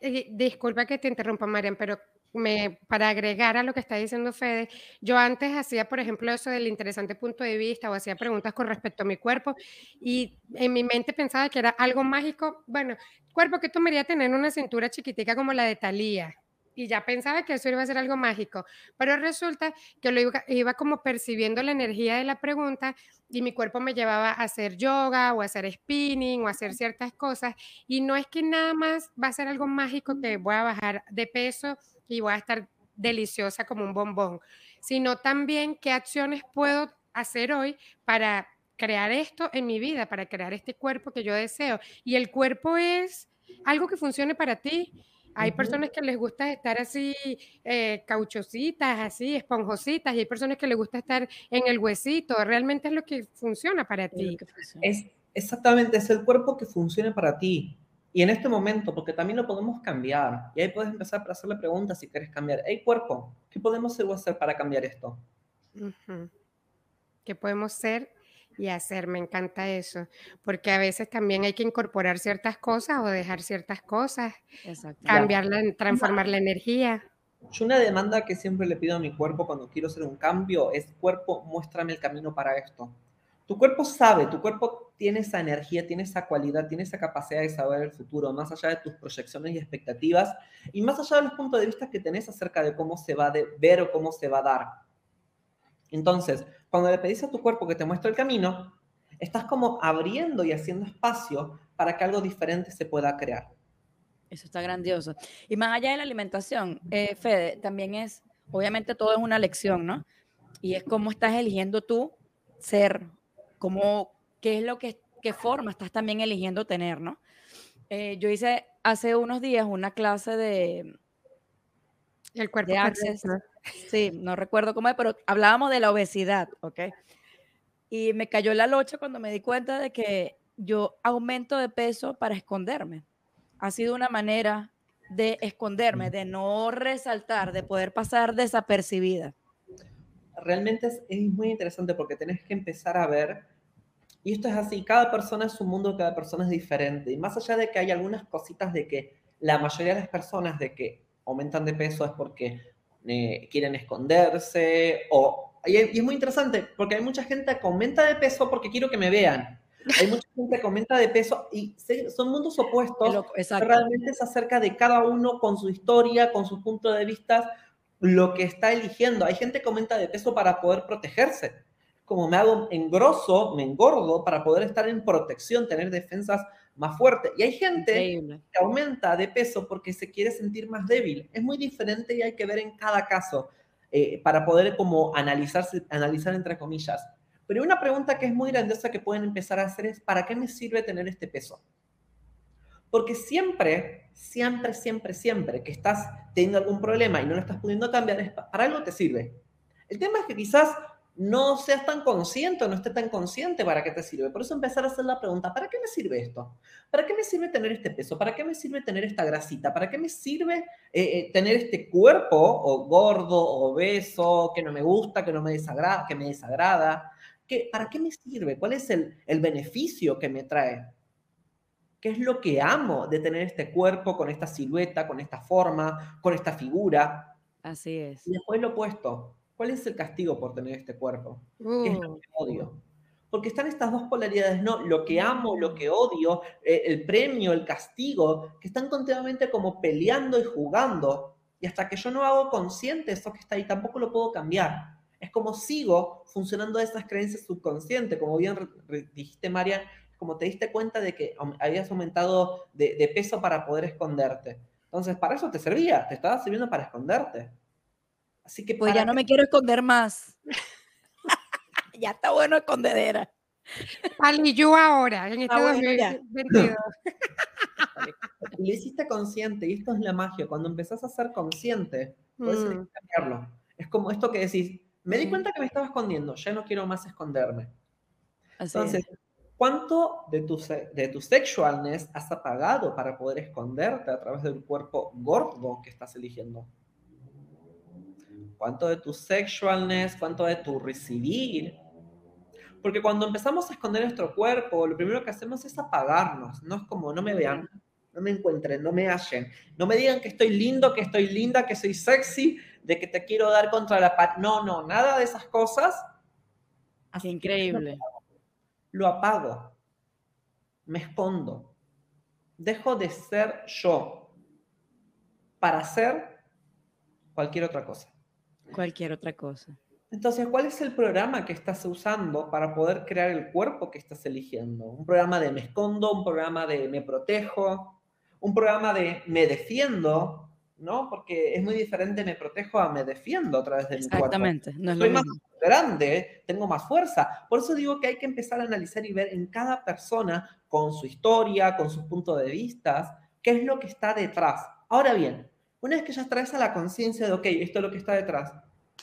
[0.00, 1.98] eh, Disculpa que te interrumpa, Marian, pero
[2.32, 4.68] me, para agregar a lo que está diciendo Fede,
[5.00, 8.66] yo antes hacía, por ejemplo, eso del interesante punto de vista o hacía preguntas con
[8.66, 9.54] respecto a mi cuerpo
[10.00, 12.62] y en mi mente pensaba que era algo mágico.
[12.66, 12.96] Bueno,
[13.32, 16.34] cuerpo que tomaría tener una cintura chiquitica como la de Thalía
[16.76, 18.64] y ya pensaba que eso iba a ser algo mágico,
[18.96, 22.94] pero resulta que lo iba, iba, como percibiendo la energía de la pregunta
[23.28, 26.74] y mi cuerpo me llevaba a hacer yoga o a hacer spinning o a hacer
[26.74, 27.54] ciertas cosas
[27.88, 31.02] y no es que nada más va a ser algo mágico que voy a bajar
[31.10, 34.40] de peso y voy a estar deliciosa como un bombón,
[34.80, 40.52] sino también qué acciones puedo hacer hoy para crear esto en mi vida, para crear
[40.52, 41.80] este cuerpo que yo deseo.
[42.04, 43.28] Y el cuerpo es
[43.64, 44.92] algo que funcione para ti.
[45.38, 47.14] Hay personas que les gusta estar así,
[47.62, 52.42] eh, cauchositas, así, esponjositas, y hay personas que les gusta estar en el huesito.
[52.42, 54.38] Realmente es lo que funciona para ti.
[54.80, 57.76] Es, exactamente, es el cuerpo que funcione para ti.
[58.14, 61.56] Y en este momento, porque también lo podemos cambiar, y ahí puedes empezar a hacerle
[61.56, 62.62] preguntas si quieres cambiar.
[62.64, 65.18] Hey, cuerpo, ¿qué podemos hacer para cambiar esto?
[67.24, 68.15] ¿Qué podemos ser
[68.58, 69.06] y hacer?
[69.06, 70.08] Me encanta eso,
[70.42, 74.34] porque a veces también hay que incorporar ciertas cosas o dejar ciertas cosas,
[75.04, 77.04] cambiarla, transformar la energía.
[77.52, 80.72] Yo una demanda que siempre le pido a mi cuerpo cuando quiero hacer un cambio
[80.72, 82.92] es, cuerpo, muéstrame el camino para esto.
[83.46, 87.48] Tu cuerpo sabe, tu cuerpo tiene esa energía, tiene esa cualidad, tiene esa capacidad de
[87.48, 90.34] saber el futuro, más allá de tus proyecciones y expectativas,
[90.72, 93.26] y más allá de los puntos de vista que tenés acerca de cómo se va
[93.26, 94.66] a ver o cómo se va a dar.
[95.90, 98.72] Entonces, cuando le pedís a tu cuerpo que te muestre el camino,
[99.18, 103.48] estás como abriendo y haciendo espacio para que algo diferente se pueda crear.
[104.30, 105.14] Eso está grandioso.
[105.48, 109.86] Y más allá de la alimentación, eh, Fede, también es, obviamente todo es una lección,
[109.86, 110.04] ¿no?
[110.60, 112.12] Y es cómo estás eligiendo tú
[112.58, 113.06] ser
[113.58, 117.18] cómo, qué es lo que, qué forma estás también eligiendo tener, ¿no?
[117.88, 120.98] Eh, yo hice hace unos días una clase de...
[122.34, 123.22] El cuerpo de access.
[123.90, 126.80] Sí, no recuerdo cómo es, pero hablábamos de la obesidad, ¿ok?
[127.90, 132.14] Y me cayó la locha cuando me di cuenta de que yo aumento de peso
[132.14, 133.04] para esconderme.
[133.58, 134.72] Ha sido una manera
[135.10, 139.34] de esconderme, de no resaltar, de poder pasar desapercibida
[140.42, 143.44] realmente es, muy interesante porque tenés que empezar a ver,
[144.22, 147.36] y esto es así, cada persona es un mundo, cada persona es diferente, y más
[147.36, 151.04] allá de que hay algunas cositas de que la mayoría de las personas de que
[151.24, 152.60] aumentan de peso es porque
[153.06, 158.16] eh, quieren esconderse, o, y, es muy interesante porque hay mucha gente que aumenta de
[158.16, 159.60] peso porque quiero que me vean.
[160.00, 161.76] Hay mucha gente que aumenta de peso y
[162.14, 163.24] son mundos opuestos.
[163.60, 167.52] Realmente es acerca de cada uno con su historia, con su punto de vista,
[168.00, 169.24] lo que está eligiendo.
[169.24, 171.65] Hay gente que aumenta de peso para poder protegerse.
[172.06, 176.40] Como me hago engroso, me engordo para poder estar en protección, tener defensas
[176.74, 177.32] más fuertes.
[177.36, 181.28] Y hay gente que aumenta de peso porque se quiere sentir más débil.
[181.34, 183.50] Es muy diferente y hay que ver en cada caso
[183.90, 187.04] eh, para poder como analizarse, analizar entre comillas.
[187.46, 190.34] Pero una pregunta que es muy grandiosa que pueden empezar a hacer es, ¿para qué
[190.34, 191.62] me sirve tener este peso?
[192.90, 197.90] Porque siempre, siempre, siempre, siempre que estás teniendo algún problema y no lo estás pudiendo
[197.90, 199.34] cambiar, para algo te sirve.
[199.88, 200.76] El tema es que quizás
[201.16, 204.30] no seas tan consciente o no estés tan consciente para qué te sirve.
[204.30, 206.56] Por eso empezar a hacer la pregunta, ¿para qué me sirve esto?
[206.90, 208.18] ¿Para qué me sirve tener este peso?
[208.18, 209.72] ¿Para qué me sirve tener esta grasita?
[209.72, 214.82] ¿Para qué me sirve eh, eh, tener este cuerpo o gordo, obeso, que no me
[214.82, 217.10] gusta, que no me desagrada, que me desagrada?
[217.46, 218.58] ¿Qué, ¿Para qué me sirve?
[218.58, 220.86] ¿Cuál es el, el beneficio que me trae?
[222.00, 226.18] ¿Qué es lo que amo de tener este cuerpo con esta silueta, con esta forma,
[226.20, 227.36] con esta figura?
[227.62, 228.26] Así es.
[228.26, 229.35] Y después lo opuesto.
[229.56, 231.40] ¿Cuál es el castigo por tener este cuerpo?
[231.58, 232.20] ¿Qué es lo uh.
[232.20, 232.82] que odio?
[233.30, 234.86] Porque están estas dos polaridades, ¿no?
[234.86, 239.80] Lo que amo, lo que odio, eh, el premio, el castigo, que están continuamente como
[239.80, 241.36] peleando y jugando.
[241.58, 244.96] Y hasta que yo no hago consciente eso que está ahí, tampoco lo puedo cambiar.
[245.18, 248.70] Es como sigo funcionando esas creencias subconscientes, como bien
[249.14, 249.82] dijiste, María,
[250.18, 254.60] como te diste cuenta de que habías aumentado de, peso para poder esconderte.
[254.84, 257.50] Entonces, para eso te servía, te estaba sirviendo para esconderte.
[258.46, 258.76] Así que...
[258.76, 260.38] Pues ya no me quiero esconder más.
[261.98, 263.30] ya está bueno escondedera.
[264.20, 266.76] Ali, yo ahora, en este 2022.
[268.58, 270.46] Lo hiciste consciente, y esto es la magia.
[270.46, 272.86] Cuando empezás a ser consciente, puedes mm.
[272.92, 273.50] cambiarlo.
[273.76, 276.86] Es como esto que decís, me di cuenta que me estaba escondiendo, ya no quiero
[276.86, 277.68] más esconderme.
[278.58, 279.04] Entonces,
[279.56, 280.56] ¿cuánto de tu,
[280.94, 286.14] de tu sexualness has apagado para poder esconderte a través del cuerpo gordo que estás
[286.14, 286.66] eligiendo?
[288.56, 291.86] ¿Cuánto de tu sexualness, cuánto de tu recibir
[292.86, 296.62] porque cuando empezamos a esconder nuestro cuerpo, lo primero que hacemos es apagarnos.
[296.62, 297.68] No es como, no me vean,
[298.12, 299.50] no me encuentren, no me hallen.
[299.76, 303.24] No me digan que estoy lindo, que estoy linda, que soy sexy, de que te
[303.24, 304.36] quiero dar contra la pared.
[304.38, 306.00] No, no, nada de esas cosas.
[307.10, 307.98] Así increíble.
[308.92, 309.76] Lo apago.
[310.84, 311.74] Me escondo.
[312.56, 314.32] Dejo de ser yo
[315.58, 316.38] para ser
[317.34, 318.15] cualquier otra cosa.
[318.72, 319.76] Cualquier otra cosa.
[320.10, 324.24] Entonces, ¿cuál es el programa que estás usando para poder crear el cuerpo que estás
[324.24, 324.84] eligiendo?
[324.84, 326.12] ¿Un programa de me escondo?
[326.12, 328.00] ¿Un programa de me protejo?
[328.38, 330.48] ¿Un programa de me defiendo?
[330.78, 331.08] ¿No?
[331.10, 334.26] Porque es muy diferente me protejo a me defiendo a través de mi cuerpo.
[334.26, 335.24] Exactamente, no es Soy más
[335.60, 337.46] grande, tengo más fuerza.
[337.48, 340.92] Por eso digo que hay que empezar a analizar y ver en cada persona, con
[340.92, 344.68] su historia, con sus puntos de vista, qué es lo que está detrás.
[344.88, 345.48] Ahora bien,
[345.86, 348.12] una vez que ya traes a la conciencia de, ok, esto es lo que está
[348.12, 348.52] detrás,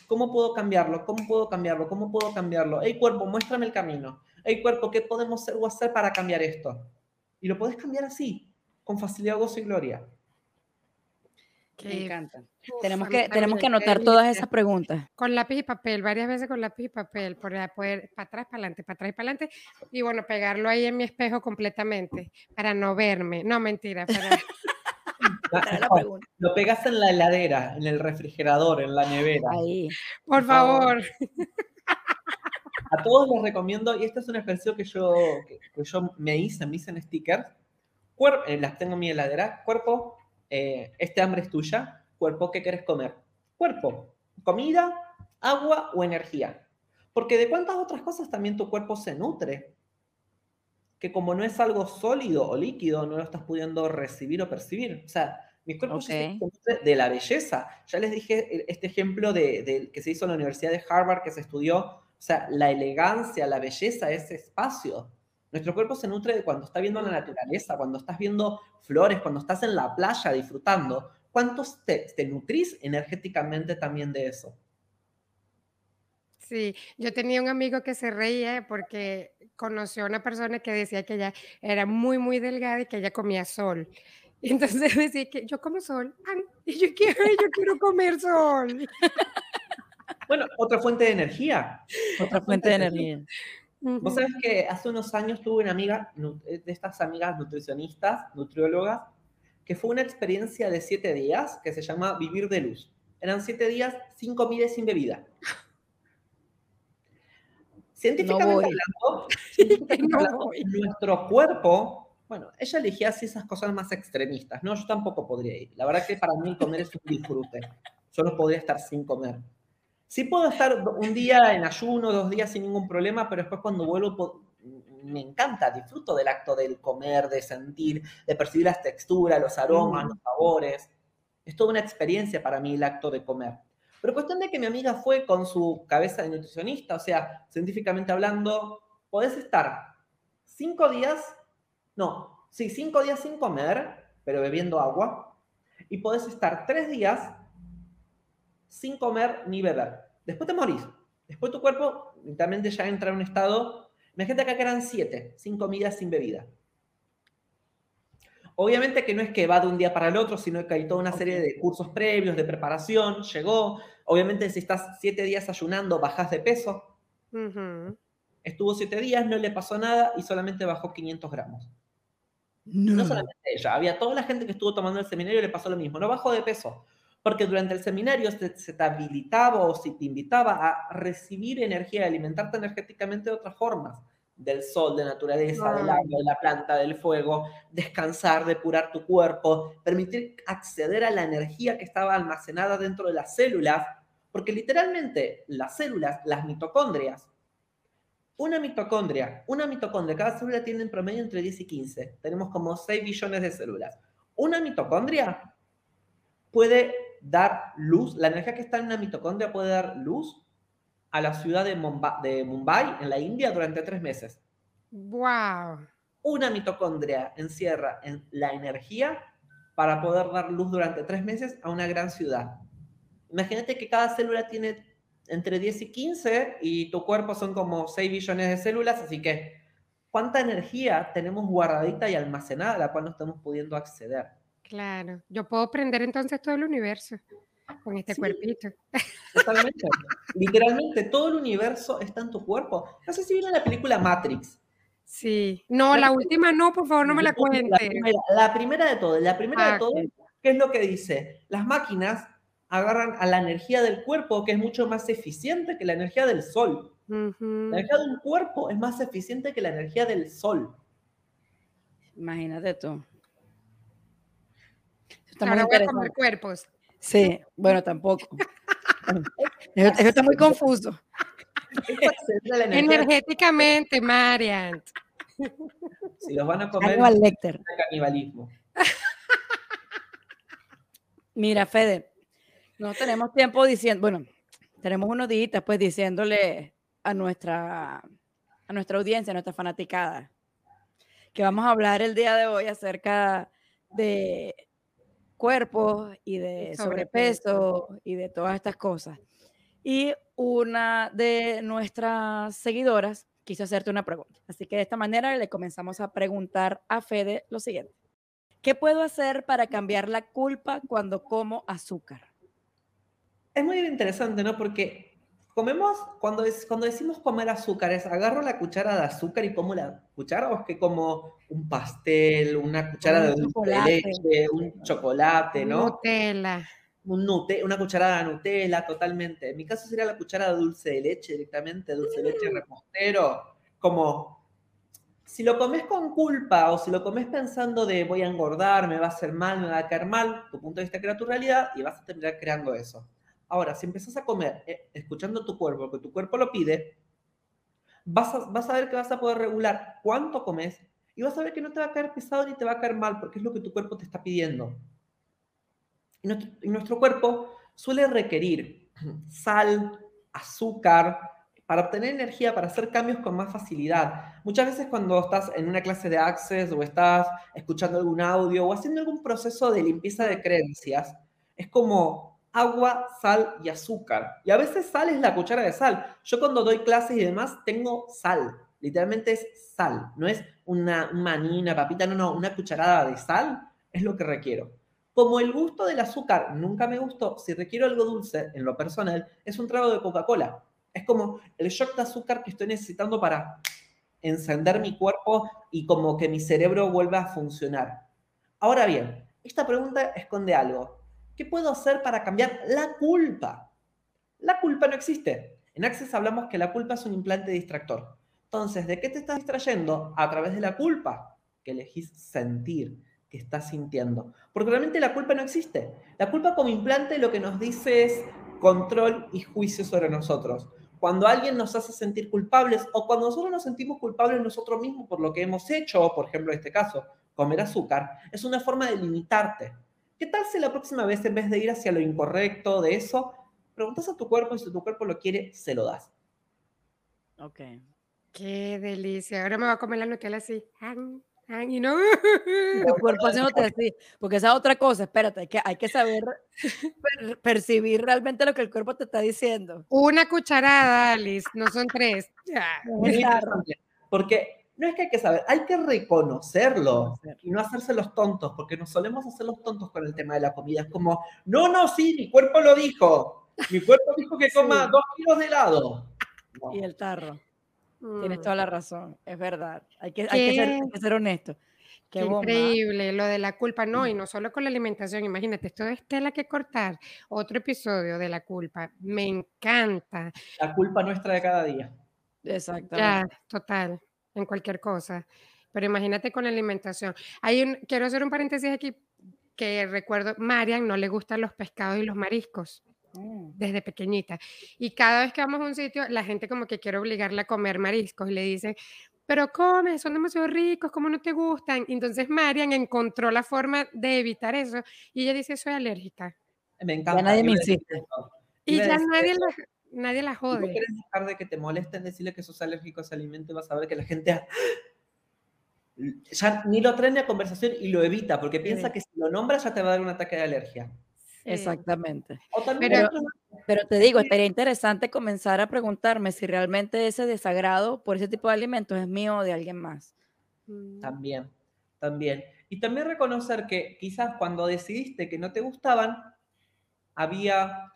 [0.08, 1.06] ¿Cómo puedo cambiarlo?
[1.06, 1.88] ¿Cómo puedo cambiarlo?
[1.88, 2.82] ¿Cómo puedo cambiarlo?
[2.82, 4.22] Hey cuerpo, muéstrame el camino.
[4.44, 6.86] Hey cuerpo, ¿qué podemos hacer o hacer para cambiar esto?
[7.40, 8.52] Y lo puedes cambiar así,
[8.84, 10.06] con facilidad, gozo y gloria.
[11.84, 12.44] Me encanta.
[12.82, 15.10] tenemos que, tenemos que anotar todas esas preguntas.
[15.16, 18.58] Con lápiz y papel, varias veces con lápiz y papel, para poder, para atrás, para
[18.58, 19.56] adelante, para atrás y para adelante.
[19.92, 23.44] Y bueno, pegarlo ahí en mi espejo completamente, para no verme.
[23.44, 24.30] No, mentira, para...
[26.38, 29.50] lo pegas en la heladera, en el refrigerador, en la nevera.
[29.52, 29.88] Ahí.
[30.26, 31.02] Por, favor.
[32.92, 35.14] A todos les recomiendo, y esta es una expresión que yo,
[35.48, 37.46] que, yo me hice, me hice en stickers.
[38.48, 39.64] Eh, las tengo en mi heladera.
[39.66, 40.18] Cuerpo,
[40.50, 42.06] eh, este hambre es tuya.
[42.18, 43.16] Cuerpo, ¿qué quieres comer?
[43.58, 44.94] Cuerpo, comida,
[45.42, 46.66] agua o energía.
[47.12, 49.73] Porque de cuántas otras cosas también tu cuerpo se nutre
[51.04, 55.04] que como no es algo sólido o líquido, no lo estás pudiendo recibir o percibir.
[55.06, 56.40] O sea, mi cuerpo okay.
[56.82, 57.68] de la belleza.
[57.88, 61.32] Ya les dije este ejemplo de, que se hizo en la Universidad de Harvard, que
[61.32, 65.12] se estudió, o sea, la elegancia, la belleza, ese espacio.
[65.52, 69.42] Nuestro cuerpo se nutre de cuando está viendo la naturaleza, cuando estás viendo flores, cuando
[69.42, 71.10] estás en la playa disfrutando.
[71.34, 74.58] ¿Cuántos te, te nutrís energéticamente también de eso?
[76.48, 81.04] Sí, yo tenía un amigo que se reía porque conoció a una persona que decía
[81.04, 83.88] que ella era muy, muy delgada y que ella comía sol.
[84.46, 86.14] Y entonces decía que yo como sol,
[86.66, 88.90] y yo quiero, yo quiero comer sol.
[90.28, 91.82] Bueno, otra fuente de energía.
[92.20, 93.22] Otra fuente de energía.
[93.80, 99.02] Vos sabés que hace unos años tuve una amiga, de estas amigas nutricionistas, nutriólogas,
[99.64, 102.92] que fue una experiencia de siete días que se llama Vivir de Luz.
[103.22, 105.24] Eran siete días sin comida y sin bebida.
[108.04, 109.28] Científicamente hablando,
[110.66, 114.76] nuestro cuerpo, bueno, ella elegía así esas cosas más extremistas, ¿no?
[114.76, 115.72] Yo tampoco podría ir.
[115.78, 117.62] La verdad que para mí comer es un disfrute.
[118.12, 119.40] Yo no podría estar sin comer.
[120.06, 123.86] Sí puedo estar un día en ayuno, dos días sin ningún problema, pero después cuando
[123.86, 124.44] vuelvo
[125.04, 130.04] me encanta, disfruto del acto del comer, de sentir, de percibir las texturas, los aromas,
[130.04, 130.90] los sabores.
[131.46, 133.60] Es toda una experiencia para mí el acto de comer.
[134.04, 138.12] Pero cuestión de que mi amiga fue con su cabeza de nutricionista, o sea, científicamente
[138.12, 139.96] hablando, podés estar
[140.44, 141.24] cinco días,
[141.96, 145.40] no, sí, cinco días sin comer, pero bebiendo agua,
[145.88, 147.34] y podés estar tres días
[148.68, 150.02] sin comer ni beber.
[150.26, 150.86] Después te morís.
[151.26, 153.90] Después tu cuerpo literalmente ya entra en un estado.
[154.18, 156.46] Imagínate acá que eran siete, sin comida, sin bebida.
[158.56, 160.88] Obviamente que no es que va de un día para el otro, sino que hay
[160.88, 163.80] toda una serie de cursos previos, de preparación, llegó.
[164.06, 166.98] Obviamente si estás siete días ayunando, bajas de peso.
[168.44, 171.70] Estuvo siete días, no le pasó nada y solamente bajó 500 gramos.
[172.66, 173.06] No.
[173.06, 175.76] solamente ella, había toda la gente que estuvo tomando el seminario y le pasó lo
[175.76, 176.86] mismo, no bajó de peso,
[177.22, 182.04] porque durante el seminario se, se te habilitaba o se te invitaba a recibir energía,
[182.04, 184.02] a alimentarte energéticamente de otras formas,
[184.36, 189.76] del sol, de naturaleza, del agua, de la planta, del fuego, descansar, depurar tu cuerpo,
[189.84, 193.86] permitir acceder a la energía que estaba almacenada dentro de las células,
[194.32, 197.28] porque literalmente las células, las mitocondrias,
[198.36, 202.18] una mitocondria, una mitocondria, cada célula tiene en promedio entre 10 y 15.
[202.22, 204.00] Tenemos como 6 billones de células.
[204.36, 205.56] Una mitocondria
[206.52, 210.43] puede dar luz, la energía que está en una mitocondria puede dar luz
[211.14, 214.42] a la ciudad de Mumbai, en la India, durante tres meses.
[214.90, 215.88] ¡Wow!
[216.24, 219.20] Una mitocondria encierra en la energía
[219.76, 222.60] para poder dar luz durante tres meses a una gran ciudad.
[223.30, 224.84] Imagínate que cada célula tiene
[225.28, 229.62] entre 10 y 15 y tu cuerpo son como 6 billones de células, así que
[230.10, 234.26] ¿cuánta energía tenemos guardadita y almacenada a la cual no estamos pudiendo acceder?
[234.64, 237.18] Claro, yo puedo prender entonces todo el universo
[237.84, 238.70] con este cuerpito.
[239.34, 239.88] Totalmente.
[240.36, 242.88] Literalmente, todo el universo está en tu cuerpo.
[243.06, 244.60] No sé si vieron la película Matrix.
[245.06, 245.64] Sí.
[245.70, 247.70] No, la, última no, por favor, no me la cuentes.
[248.36, 249.20] La primera, de todo.
[249.20, 249.94] La primera de ah, todo,
[250.42, 251.46] ¿qué es lo que dice?
[251.50, 252.28] Las máquinas
[252.70, 256.42] agarran a la energía del cuerpo, que es mucho más eficiente que la energía del
[256.42, 256.92] sol.
[257.08, 257.18] La
[257.78, 260.76] energía de un cuerpo es más eficiente que la energía del sol.
[262.16, 263.04] Imagínate tú.
[265.40, 266.68] Ahora voy a tomar cuerpos.
[267.04, 268.26] Sí, bueno, tampoco.
[269.76, 270.98] eso, está muy confuso.
[272.72, 274.82] Energéticamente, Marian.
[276.18, 277.62] Si los van a comer, Lecter.
[277.90, 278.50] canibalismo.
[281.36, 282.10] Mira, Fede,
[282.78, 284.26] no tenemos tiempo diciendo, bueno,
[284.82, 288.02] tenemos unos días pues diciéndole a nuestra,
[288.68, 290.32] a nuestra audiencia, a nuestra fanaticada,
[291.34, 293.52] que vamos a hablar el día de hoy acerca
[293.90, 294.56] de
[295.44, 299.20] cuerpo y de sobrepeso y de todas estas cosas.
[299.84, 304.40] Y una de nuestras seguidoras quiso hacerte una pregunta.
[304.48, 307.94] Así que de esta manera le comenzamos a preguntar a Fede lo siguiente.
[308.62, 312.22] ¿Qué puedo hacer para cambiar la culpa cuando como azúcar?
[313.54, 314.56] Es muy interesante, ¿no?
[314.56, 315.13] Porque
[315.54, 320.02] comemos, cuando, es, cuando decimos comer azúcares, agarro la cuchara de azúcar y como la
[320.16, 325.66] cuchara o es que como un pastel, una cuchara de dulce de leche, un chocolate,
[325.66, 325.90] ¿no?
[325.90, 326.68] Nutella.
[327.06, 329.50] Un nute, una cucharada de Nutella, totalmente.
[329.50, 333.58] En mi caso sería la cuchara de dulce de leche directamente, dulce de leche repostero,
[333.78, 334.42] como
[335.26, 338.98] si lo comes con culpa o si lo comes pensando de voy a engordar, me
[338.98, 341.26] va a hacer mal, me va a caer mal, tu punto de vista crea tu
[341.26, 343.06] realidad y vas a terminar creando eso.
[343.50, 346.98] Ahora, si empiezas a comer eh, escuchando tu cuerpo, que tu cuerpo lo pide,
[348.06, 350.82] vas a, vas a ver que vas a poder regular cuánto comes
[351.16, 352.80] y vas a ver que no te va a caer pesado ni te va a
[352.80, 354.76] caer mal, porque es lo que tu cuerpo te está pidiendo.
[356.22, 358.92] Y nuestro, y nuestro cuerpo suele requerir
[359.30, 360.00] sal,
[360.32, 361.34] azúcar,
[361.66, 364.34] para obtener energía, para hacer cambios con más facilidad.
[364.44, 368.74] Muchas veces cuando estás en una clase de Access o estás escuchando algún audio o
[368.74, 371.16] haciendo algún proceso de limpieza de creencias,
[371.56, 374.42] es como agua, sal y azúcar.
[374.46, 376.16] Y a veces sal es la cuchara de sal.
[376.24, 378.56] Yo cuando doy clases y demás tengo sal.
[378.80, 380.12] Literalmente es sal.
[380.16, 382.34] No es una maní, una papita, no, no.
[382.34, 384.72] Una cucharada de sal es lo que requiero.
[385.14, 389.28] Como el gusto del azúcar nunca me gustó, si requiero algo dulce en lo personal,
[389.46, 390.64] es un trago de Coca-Cola.
[390.92, 393.60] Es como el shock de azúcar que estoy necesitando para
[394.22, 398.08] encender mi cuerpo y como que mi cerebro vuelva a funcionar.
[398.60, 401.03] Ahora bien, esta pregunta esconde algo.
[401.36, 403.72] ¿Qué puedo hacer para cambiar la culpa?
[404.40, 405.60] La culpa no existe.
[405.74, 408.18] En Access hablamos que la culpa es un implante distractor.
[408.46, 410.14] Entonces, ¿de qué te estás distrayendo?
[410.16, 414.34] A través de la culpa, que elegís sentir, que estás sintiendo.
[414.52, 415.92] Porque realmente la culpa no existe.
[416.20, 418.24] La culpa como implante lo que nos dice es
[418.60, 420.68] control y juicio sobre nosotros.
[421.00, 425.20] Cuando alguien nos hace sentir culpables o cuando nosotros nos sentimos culpables nosotros mismos por
[425.20, 428.98] lo que hemos hecho, por ejemplo en este caso, comer azúcar, es una forma de
[428.98, 429.74] limitarte.
[430.24, 433.34] ¿Qué tal si la próxima vez, en vez de ir hacia lo incorrecto de eso,
[433.76, 436.14] preguntas a tu cuerpo y si tu cuerpo lo quiere, se lo das?
[437.40, 437.60] Ok.
[438.32, 439.44] Qué delicia.
[439.44, 440.64] Ahora me va a comer la Nutella así.
[441.68, 441.98] Y no.
[442.88, 443.94] Tu cuerpo haciéndote así.
[444.18, 445.04] Porque esa es otra cosa.
[445.04, 446.24] Espérate, hay que, hay que saber
[447.42, 449.86] percibir realmente lo que el cuerpo te está diciendo.
[449.90, 452.32] Una cucharada, Alice, no son tres.
[454.10, 458.54] Porque no es que hay que saber, hay que reconocerlo y no hacerse los tontos,
[458.56, 460.82] porque nos solemos hacer los tontos con el tema de la comida.
[460.82, 463.52] Es como, no, no, sí, mi cuerpo lo dijo.
[463.70, 466.08] Mi cuerpo dijo que coma dos kilos de helado.
[466.74, 467.40] Y el tarro.
[468.00, 468.42] Tienes mm.
[468.42, 469.84] toda la razón, es verdad.
[470.00, 471.56] Hay que, hay que, ser, honesto.
[472.10, 475.88] Qué, increíble lo de la culpa, no, y no solo con la alimentación, imagínate, esto
[475.88, 477.00] es tela que cortar.
[477.30, 480.32] Otro episodio de la culpa, me encanta.
[480.60, 481.94] La culpa nuestra de cada día.
[482.44, 482.98] Exactamente.
[482.98, 484.00] Ya, total.
[484.36, 485.28] En cualquier cosa.
[485.72, 487.16] Pero imagínate con la alimentación.
[487.42, 488.96] Hay un, quiero hacer un paréntesis aquí
[489.56, 493.52] que recuerdo, Marian no le gustan los pescados y los mariscos mm.
[493.56, 494.40] desde pequeñita.
[494.78, 497.46] Y cada vez que vamos a un sitio, la gente como que quiere obligarle a
[497.46, 498.76] comer mariscos y le dicen,
[499.26, 501.86] pero come, son demasiado ricos, ¿cómo no te gustan?
[501.88, 504.82] Entonces Marian encontró la forma de evitar eso
[505.14, 506.36] y ella dice, soy alérgica.
[506.82, 507.22] Me encanta.
[507.22, 508.04] Ya nadie me insiste.
[508.66, 509.56] Y ya nadie la,
[509.94, 510.66] nadie la jode.
[510.68, 513.56] Si quieres dejar de que te molesten, decirle que sos alérgico a ese alimento y
[513.56, 514.42] vas a ver que la gente
[516.32, 519.58] ya ni lo trae la conversación y lo evita porque piensa que si lo nombra
[519.58, 520.92] ya te va a dar un ataque de alergia.
[521.46, 522.40] Exactamente.
[522.80, 523.10] Pero,
[523.68, 528.48] pero, te digo, sería interesante comenzar a preguntarme si realmente ese desagrado por ese tipo
[528.48, 530.16] de alimentos es mío o de alguien más.
[530.68, 531.00] Mm.
[531.02, 531.52] También,
[532.00, 532.44] también.
[532.70, 536.18] Y también reconocer que quizás cuando decidiste que no te gustaban,
[537.14, 537.93] había,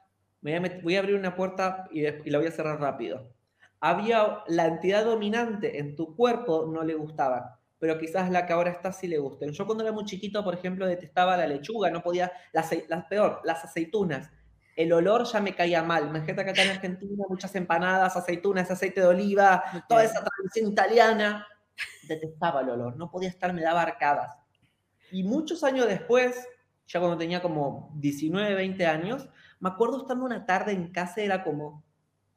[0.82, 3.34] voy a, abrir una puerta y, y la voy a cerrar rápido.
[3.80, 7.44] Había la entidad dominante en tu cuerpo no le gustaban
[7.80, 9.52] pero quizás la que ahora está sí le gusten.
[9.52, 13.42] Yo cuando era muy chiquito, por ejemplo, detestaba la lechuga, no podía, las, las peor,
[13.44, 14.32] las aceitunas.
[14.76, 16.08] El olor ya me caía mal.
[16.08, 21.48] Imagínate acá en Argentina muchas empanadas, aceitunas, aceite de oliva, toda esa tradición italiana.
[22.08, 24.36] Detestaba el olor, no podía estar, me daba arcadas.
[25.12, 26.48] Y muchos años después,
[26.88, 29.28] ya cuando tenía como 19, 20 años,
[29.60, 31.84] me acuerdo estando una tarde en casa, era como,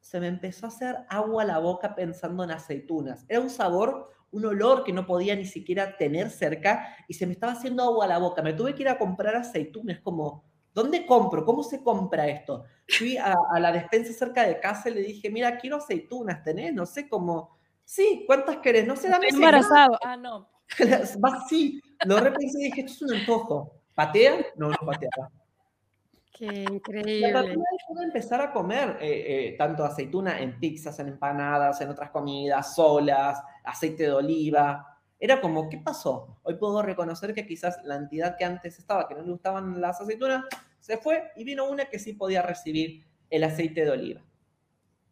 [0.00, 3.24] se me empezó a hacer agua a la boca pensando en aceitunas.
[3.28, 7.32] Era un sabor un olor que no podía ni siquiera tener cerca y se me
[7.32, 8.42] estaba haciendo agua a la boca.
[8.42, 11.44] Me tuve que ir a comprar aceitunas, como, ¿dónde compro?
[11.44, 12.64] ¿Cómo se compra esto?
[12.88, 16.72] Fui a, la despensa cerca de casa y le dije, mira, quiero aceitunas, ¿tenés?
[16.72, 17.58] No sé cómo.
[17.84, 18.86] Sí, ¿cuántas querés?
[18.86, 19.98] No sé, dame Estoy embarazado.
[20.04, 20.48] Ah, no.
[21.24, 23.82] Va, sí, lo repensé y dije, esto es un antojo.
[23.94, 24.46] ¿Patea?
[24.56, 25.32] No, no pateaba.
[26.32, 27.56] Qué increíble.
[27.88, 32.74] pude empezar a comer eh, eh, tanto aceituna en pizzas, en empanadas, en otras comidas,
[32.74, 34.98] solas, aceite de oliva.
[35.18, 36.38] Era como, ¿qué pasó?
[36.42, 40.00] Hoy puedo reconocer que quizás la entidad que antes estaba, que no le gustaban las
[40.00, 40.44] aceitunas,
[40.78, 44.22] se fue y vino una que sí podía recibir el aceite de oliva.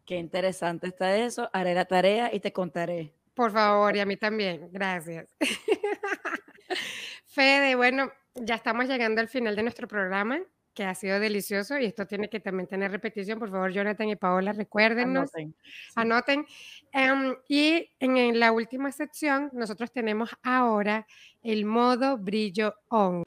[0.05, 1.49] Qué interesante está eso.
[1.53, 3.13] Haré la tarea y te contaré.
[3.35, 4.69] Por favor, y a mí también.
[4.71, 5.35] Gracias.
[7.25, 10.41] Fede, bueno, ya estamos llegando al final de nuestro programa
[10.79, 13.37] que ha sido delicioso y esto tiene que también tener repetición.
[13.37, 15.29] Por favor, Jonathan y Paola, recuérdenos.
[15.35, 15.55] Anoten.
[15.93, 16.45] anoten.
[16.93, 21.05] Em, y en la última sección, nosotros tenemos ahora
[21.43, 23.23] el modo brillo on.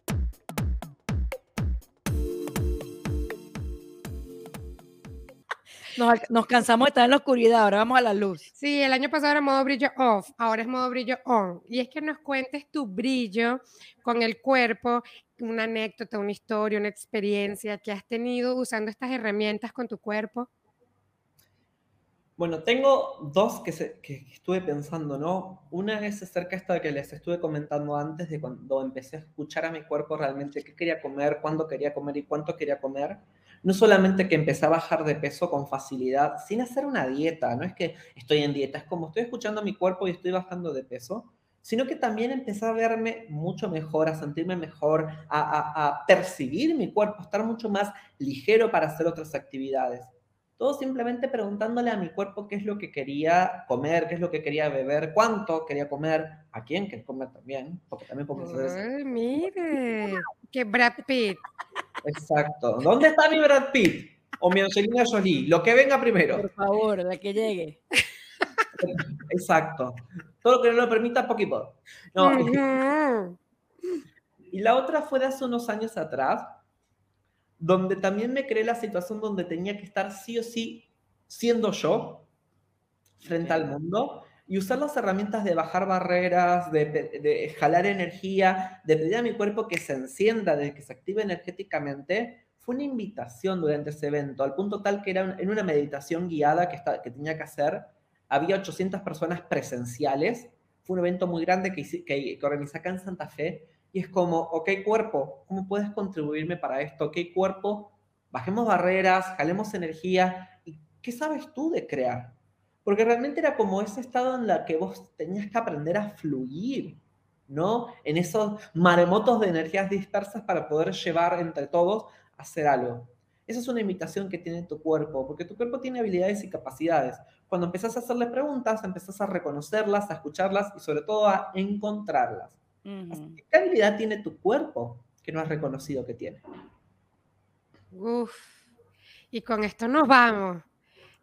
[6.30, 8.40] Nos, cansamos de estar en la oscuridad, ahora vamos a la luz.
[8.54, 11.60] Sí, el año pasado era modo brillo off, ahora es modo brillo on.
[11.68, 13.60] Y es que nos cuentes tu brillo
[14.02, 15.02] con el cuerpo,
[15.50, 20.48] una anécdota, una historia, una experiencia que has tenido usando estas herramientas con tu cuerpo.
[22.36, 23.72] Bueno, tengo dos que,
[24.02, 25.62] que, estuve pensando, ¿no?
[25.70, 29.70] Una es acerca esta que les estuve comentando antes de cuando empecé a escuchar a
[29.70, 33.18] mi cuerpo realmente qué quería comer, cuándo quería comer y cuánto quería comer
[33.62, 37.64] no solamente que empecé a bajar de peso con facilidad, sin hacer una dieta, no
[37.64, 40.72] es que estoy en dieta, es como estoy escuchando a mi cuerpo y estoy bajando
[40.72, 41.32] de peso,
[41.62, 46.92] sino que también empecé a verme mucho mejor, a sentirme mejor, a, a percibir mi
[46.92, 50.04] cuerpo, a estar mucho más ligero para hacer otras actividades.
[50.62, 54.30] Todo simplemente preguntándole a mi cuerpo qué es lo que quería comer, qué es lo
[54.30, 59.04] que quería beber, cuánto quería comer, a quién quería comer también, porque también puedo Ay,
[59.04, 60.14] mire,
[60.50, 61.36] que Brad Pitt.
[62.04, 62.78] Exacto.
[62.80, 64.10] ¿Dónde está mi Brad Pitt?
[64.38, 65.48] O mi Angelina Jolie.
[65.48, 66.40] Lo que venga primero.
[66.40, 67.82] Por favor, la que llegue.
[69.30, 69.94] Exacto.
[70.42, 71.76] Todo lo que no lo permita, poquito.
[72.14, 72.32] No.
[74.50, 76.44] Y la otra fue de hace unos años atrás,
[77.58, 80.90] donde también me creé la situación donde tenía que estar sí o sí
[81.26, 82.26] siendo yo
[83.20, 89.16] frente al mundo y usar las herramientas de bajar barreras, de, jalar energía, de pedir
[89.16, 93.90] a mi cuerpo que se encienda, de que se active energéticamente, fue una invitación durante
[93.90, 97.42] ese evento, al punto tal que era en una meditación guiada que, que tenía que
[97.44, 97.82] hacer.
[98.32, 100.48] Había 800 personas presenciales.
[100.80, 103.68] Fue un evento muy grande que, que, que organizé acá en Santa Fe.
[103.92, 107.04] Y es como, ok, cuerpo, ¿cómo puedes contribuirme para esto?
[107.04, 107.92] Ok, cuerpo,
[108.30, 110.48] bajemos barreras, jalemos energía.
[110.64, 112.32] ¿Y qué sabes tú de crear?
[112.82, 116.98] Porque realmente era como ese estado en el que vos tenías que aprender a fluir,
[117.48, 117.88] ¿no?
[118.02, 122.06] En esos maremotos de energías dispersas para poder llevar entre todos
[122.38, 123.11] a hacer algo.
[123.46, 127.16] Esa es una invitación que tiene tu cuerpo, porque tu cuerpo tiene habilidades y capacidades.
[127.48, 132.56] Cuando empezás a hacerle preguntas, empezás a reconocerlas, a escucharlas y sobre todo a encontrarlas.
[132.82, 136.40] ¿Qué habilidad tiene tu cuerpo que no has reconocido que tiene?
[137.92, 138.32] Uf,
[139.30, 140.62] y con esto nos vamos.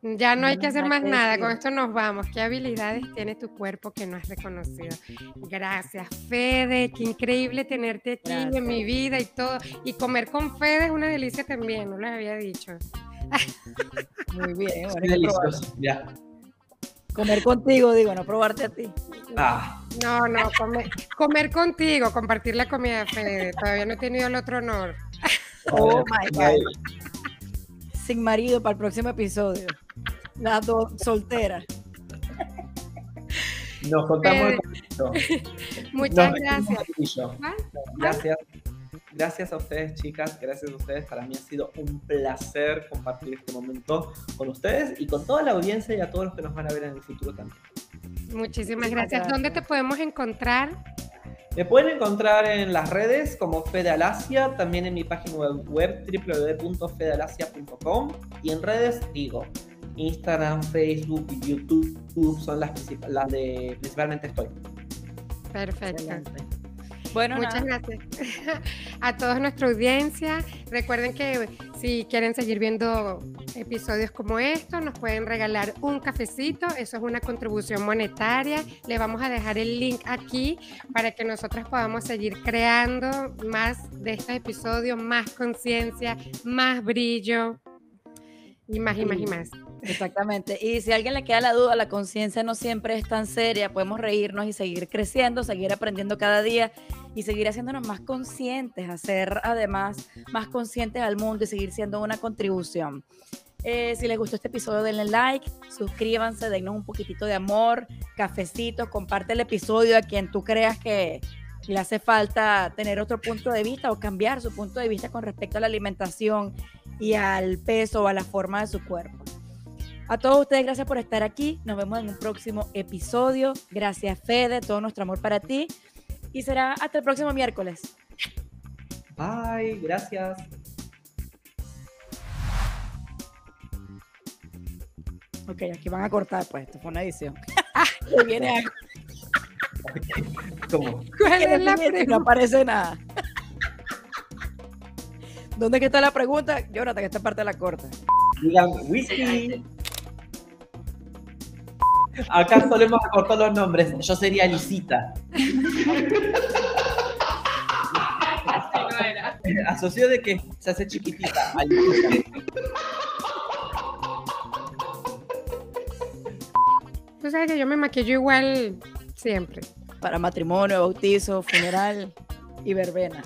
[0.01, 2.27] Ya no hay que hacer más nada, con esto nos vamos.
[2.33, 4.95] ¿Qué habilidades tiene tu cuerpo que no has reconocido?
[5.35, 9.57] Gracias, Fede, qué increíble tenerte aquí en mi vida y todo.
[9.83, 12.77] Y comer con Fede es una delicia también, no les había dicho.
[14.33, 16.05] Muy bien, delicioso, ya.
[17.13, 18.89] Comer contigo, digo, no probarte a ti.
[19.35, 19.83] Ah.
[20.01, 23.51] No, no, comer, comer contigo, compartir la comida, Fede.
[23.51, 24.95] Todavía no he tenido el otro honor.
[25.71, 26.55] Oh my God.
[28.05, 29.67] Sin marido para el próximo episodio.
[30.39, 31.65] Las dos solteras.
[33.89, 34.53] Nos contamos
[35.93, 36.83] Muchas gracias.
[37.97, 38.37] Gracias.
[39.13, 40.39] Gracias a ustedes, chicas.
[40.39, 41.05] Gracias a ustedes.
[41.05, 45.51] Para mí ha sido un placer compartir este momento con ustedes y con toda la
[45.51, 47.57] audiencia y a todos los que nos van a ver en el futuro también.
[48.33, 49.25] Muchísimas gracias.
[49.27, 50.83] ¿Dónde te podemos encontrar?
[51.55, 58.11] Me pueden encontrar en las redes como Fedalasia, también en mi página web www.fedalasia.com
[58.43, 59.47] y en redes digo
[59.99, 61.99] Instagram, Facebook y YouTube
[62.39, 62.71] son las,
[63.07, 64.47] las de principalmente estoy.
[65.51, 66.03] Perfecto.
[67.13, 67.99] Bueno, muchas gracias
[69.01, 70.43] a toda nuestra audiencia.
[70.69, 73.19] Recuerden que si quieren seguir viendo
[73.55, 76.67] episodios como estos, nos pueden regalar un cafecito.
[76.77, 78.63] Eso es una contribución monetaria.
[78.87, 80.59] Le vamos a dejar el link aquí
[80.93, 87.59] para que nosotros podamos seguir creando más de estos episodios, más conciencia, más brillo
[88.67, 89.49] y más y más y más.
[89.81, 90.57] Exactamente.
[90.61, 93.71] Y si a alguien le queda la duda, la conciencia no siempre es tan seria,
[93.71, 96.71] podemos reírnos y seguir creciendo, seguir aprendiendo cada día
[97.15, 102.17] y seguir haciéndonos más conscientes, hacer además más conscientes al mundo y seguir siendo una
[102.17, 103.03] contribución.
[103.63, 108.87] Eh, si les gustó este episodio, denle like, suscríbanse, dennos un poquitito de amor, cafecitos,
[108.87, 111.19] comparte el episodio a quien tú creas que
[111.67, 115.23] le hace falta tener otro punto de vista o cambiar su punto de vista con
[115.23, 116.53] respecto a la alimentación
[116.99, 119.23] y al peso o a la forma de su cuerpo.
[120.11, 121.61] A todos ustedes, gracias por estar aquí.
[121.65, 123.53] Nos vemos en un próximo episodio.
[123.69, 125.67] Gracias, Fede, todo nuestro amor para ti.
[126.33, 127.95] Y será hasta el próximo miércoles.
[129.15, 130.39] Bye, gracias.
[135.47, 136.65] Ok, aquí van a cortar, pues.
[136.65, 137.35] Esto fue una edición.
[138.25, 138.71] viene algo.
[140.71, 141.03] ¿Cómo?
[141.19, 142.05] ¿Cuál es la pregunta?
[142.07, 142.97] No aparece nada.
[145.55, 146.67] ¿Dónde está la pregunta?
[146.71, 147.87] Jonathan, que esta parte la corta.
[148.41, 149.63] Digan whisky.
[152.27, 153.93] Acá solemos cortar los nombres.
[153.99, 155.13] Yo sería Lisita.
[159.67, 161.53] Asoció de que se hace chiquitita.
[167.21, 168.75] Tú sabes que yo me maquillo igual
[169.15, 169.61] siempre.
[169.99, 172.13] Para matrimonio, bautizo, funeral
[172.63, 173.21] y verbena.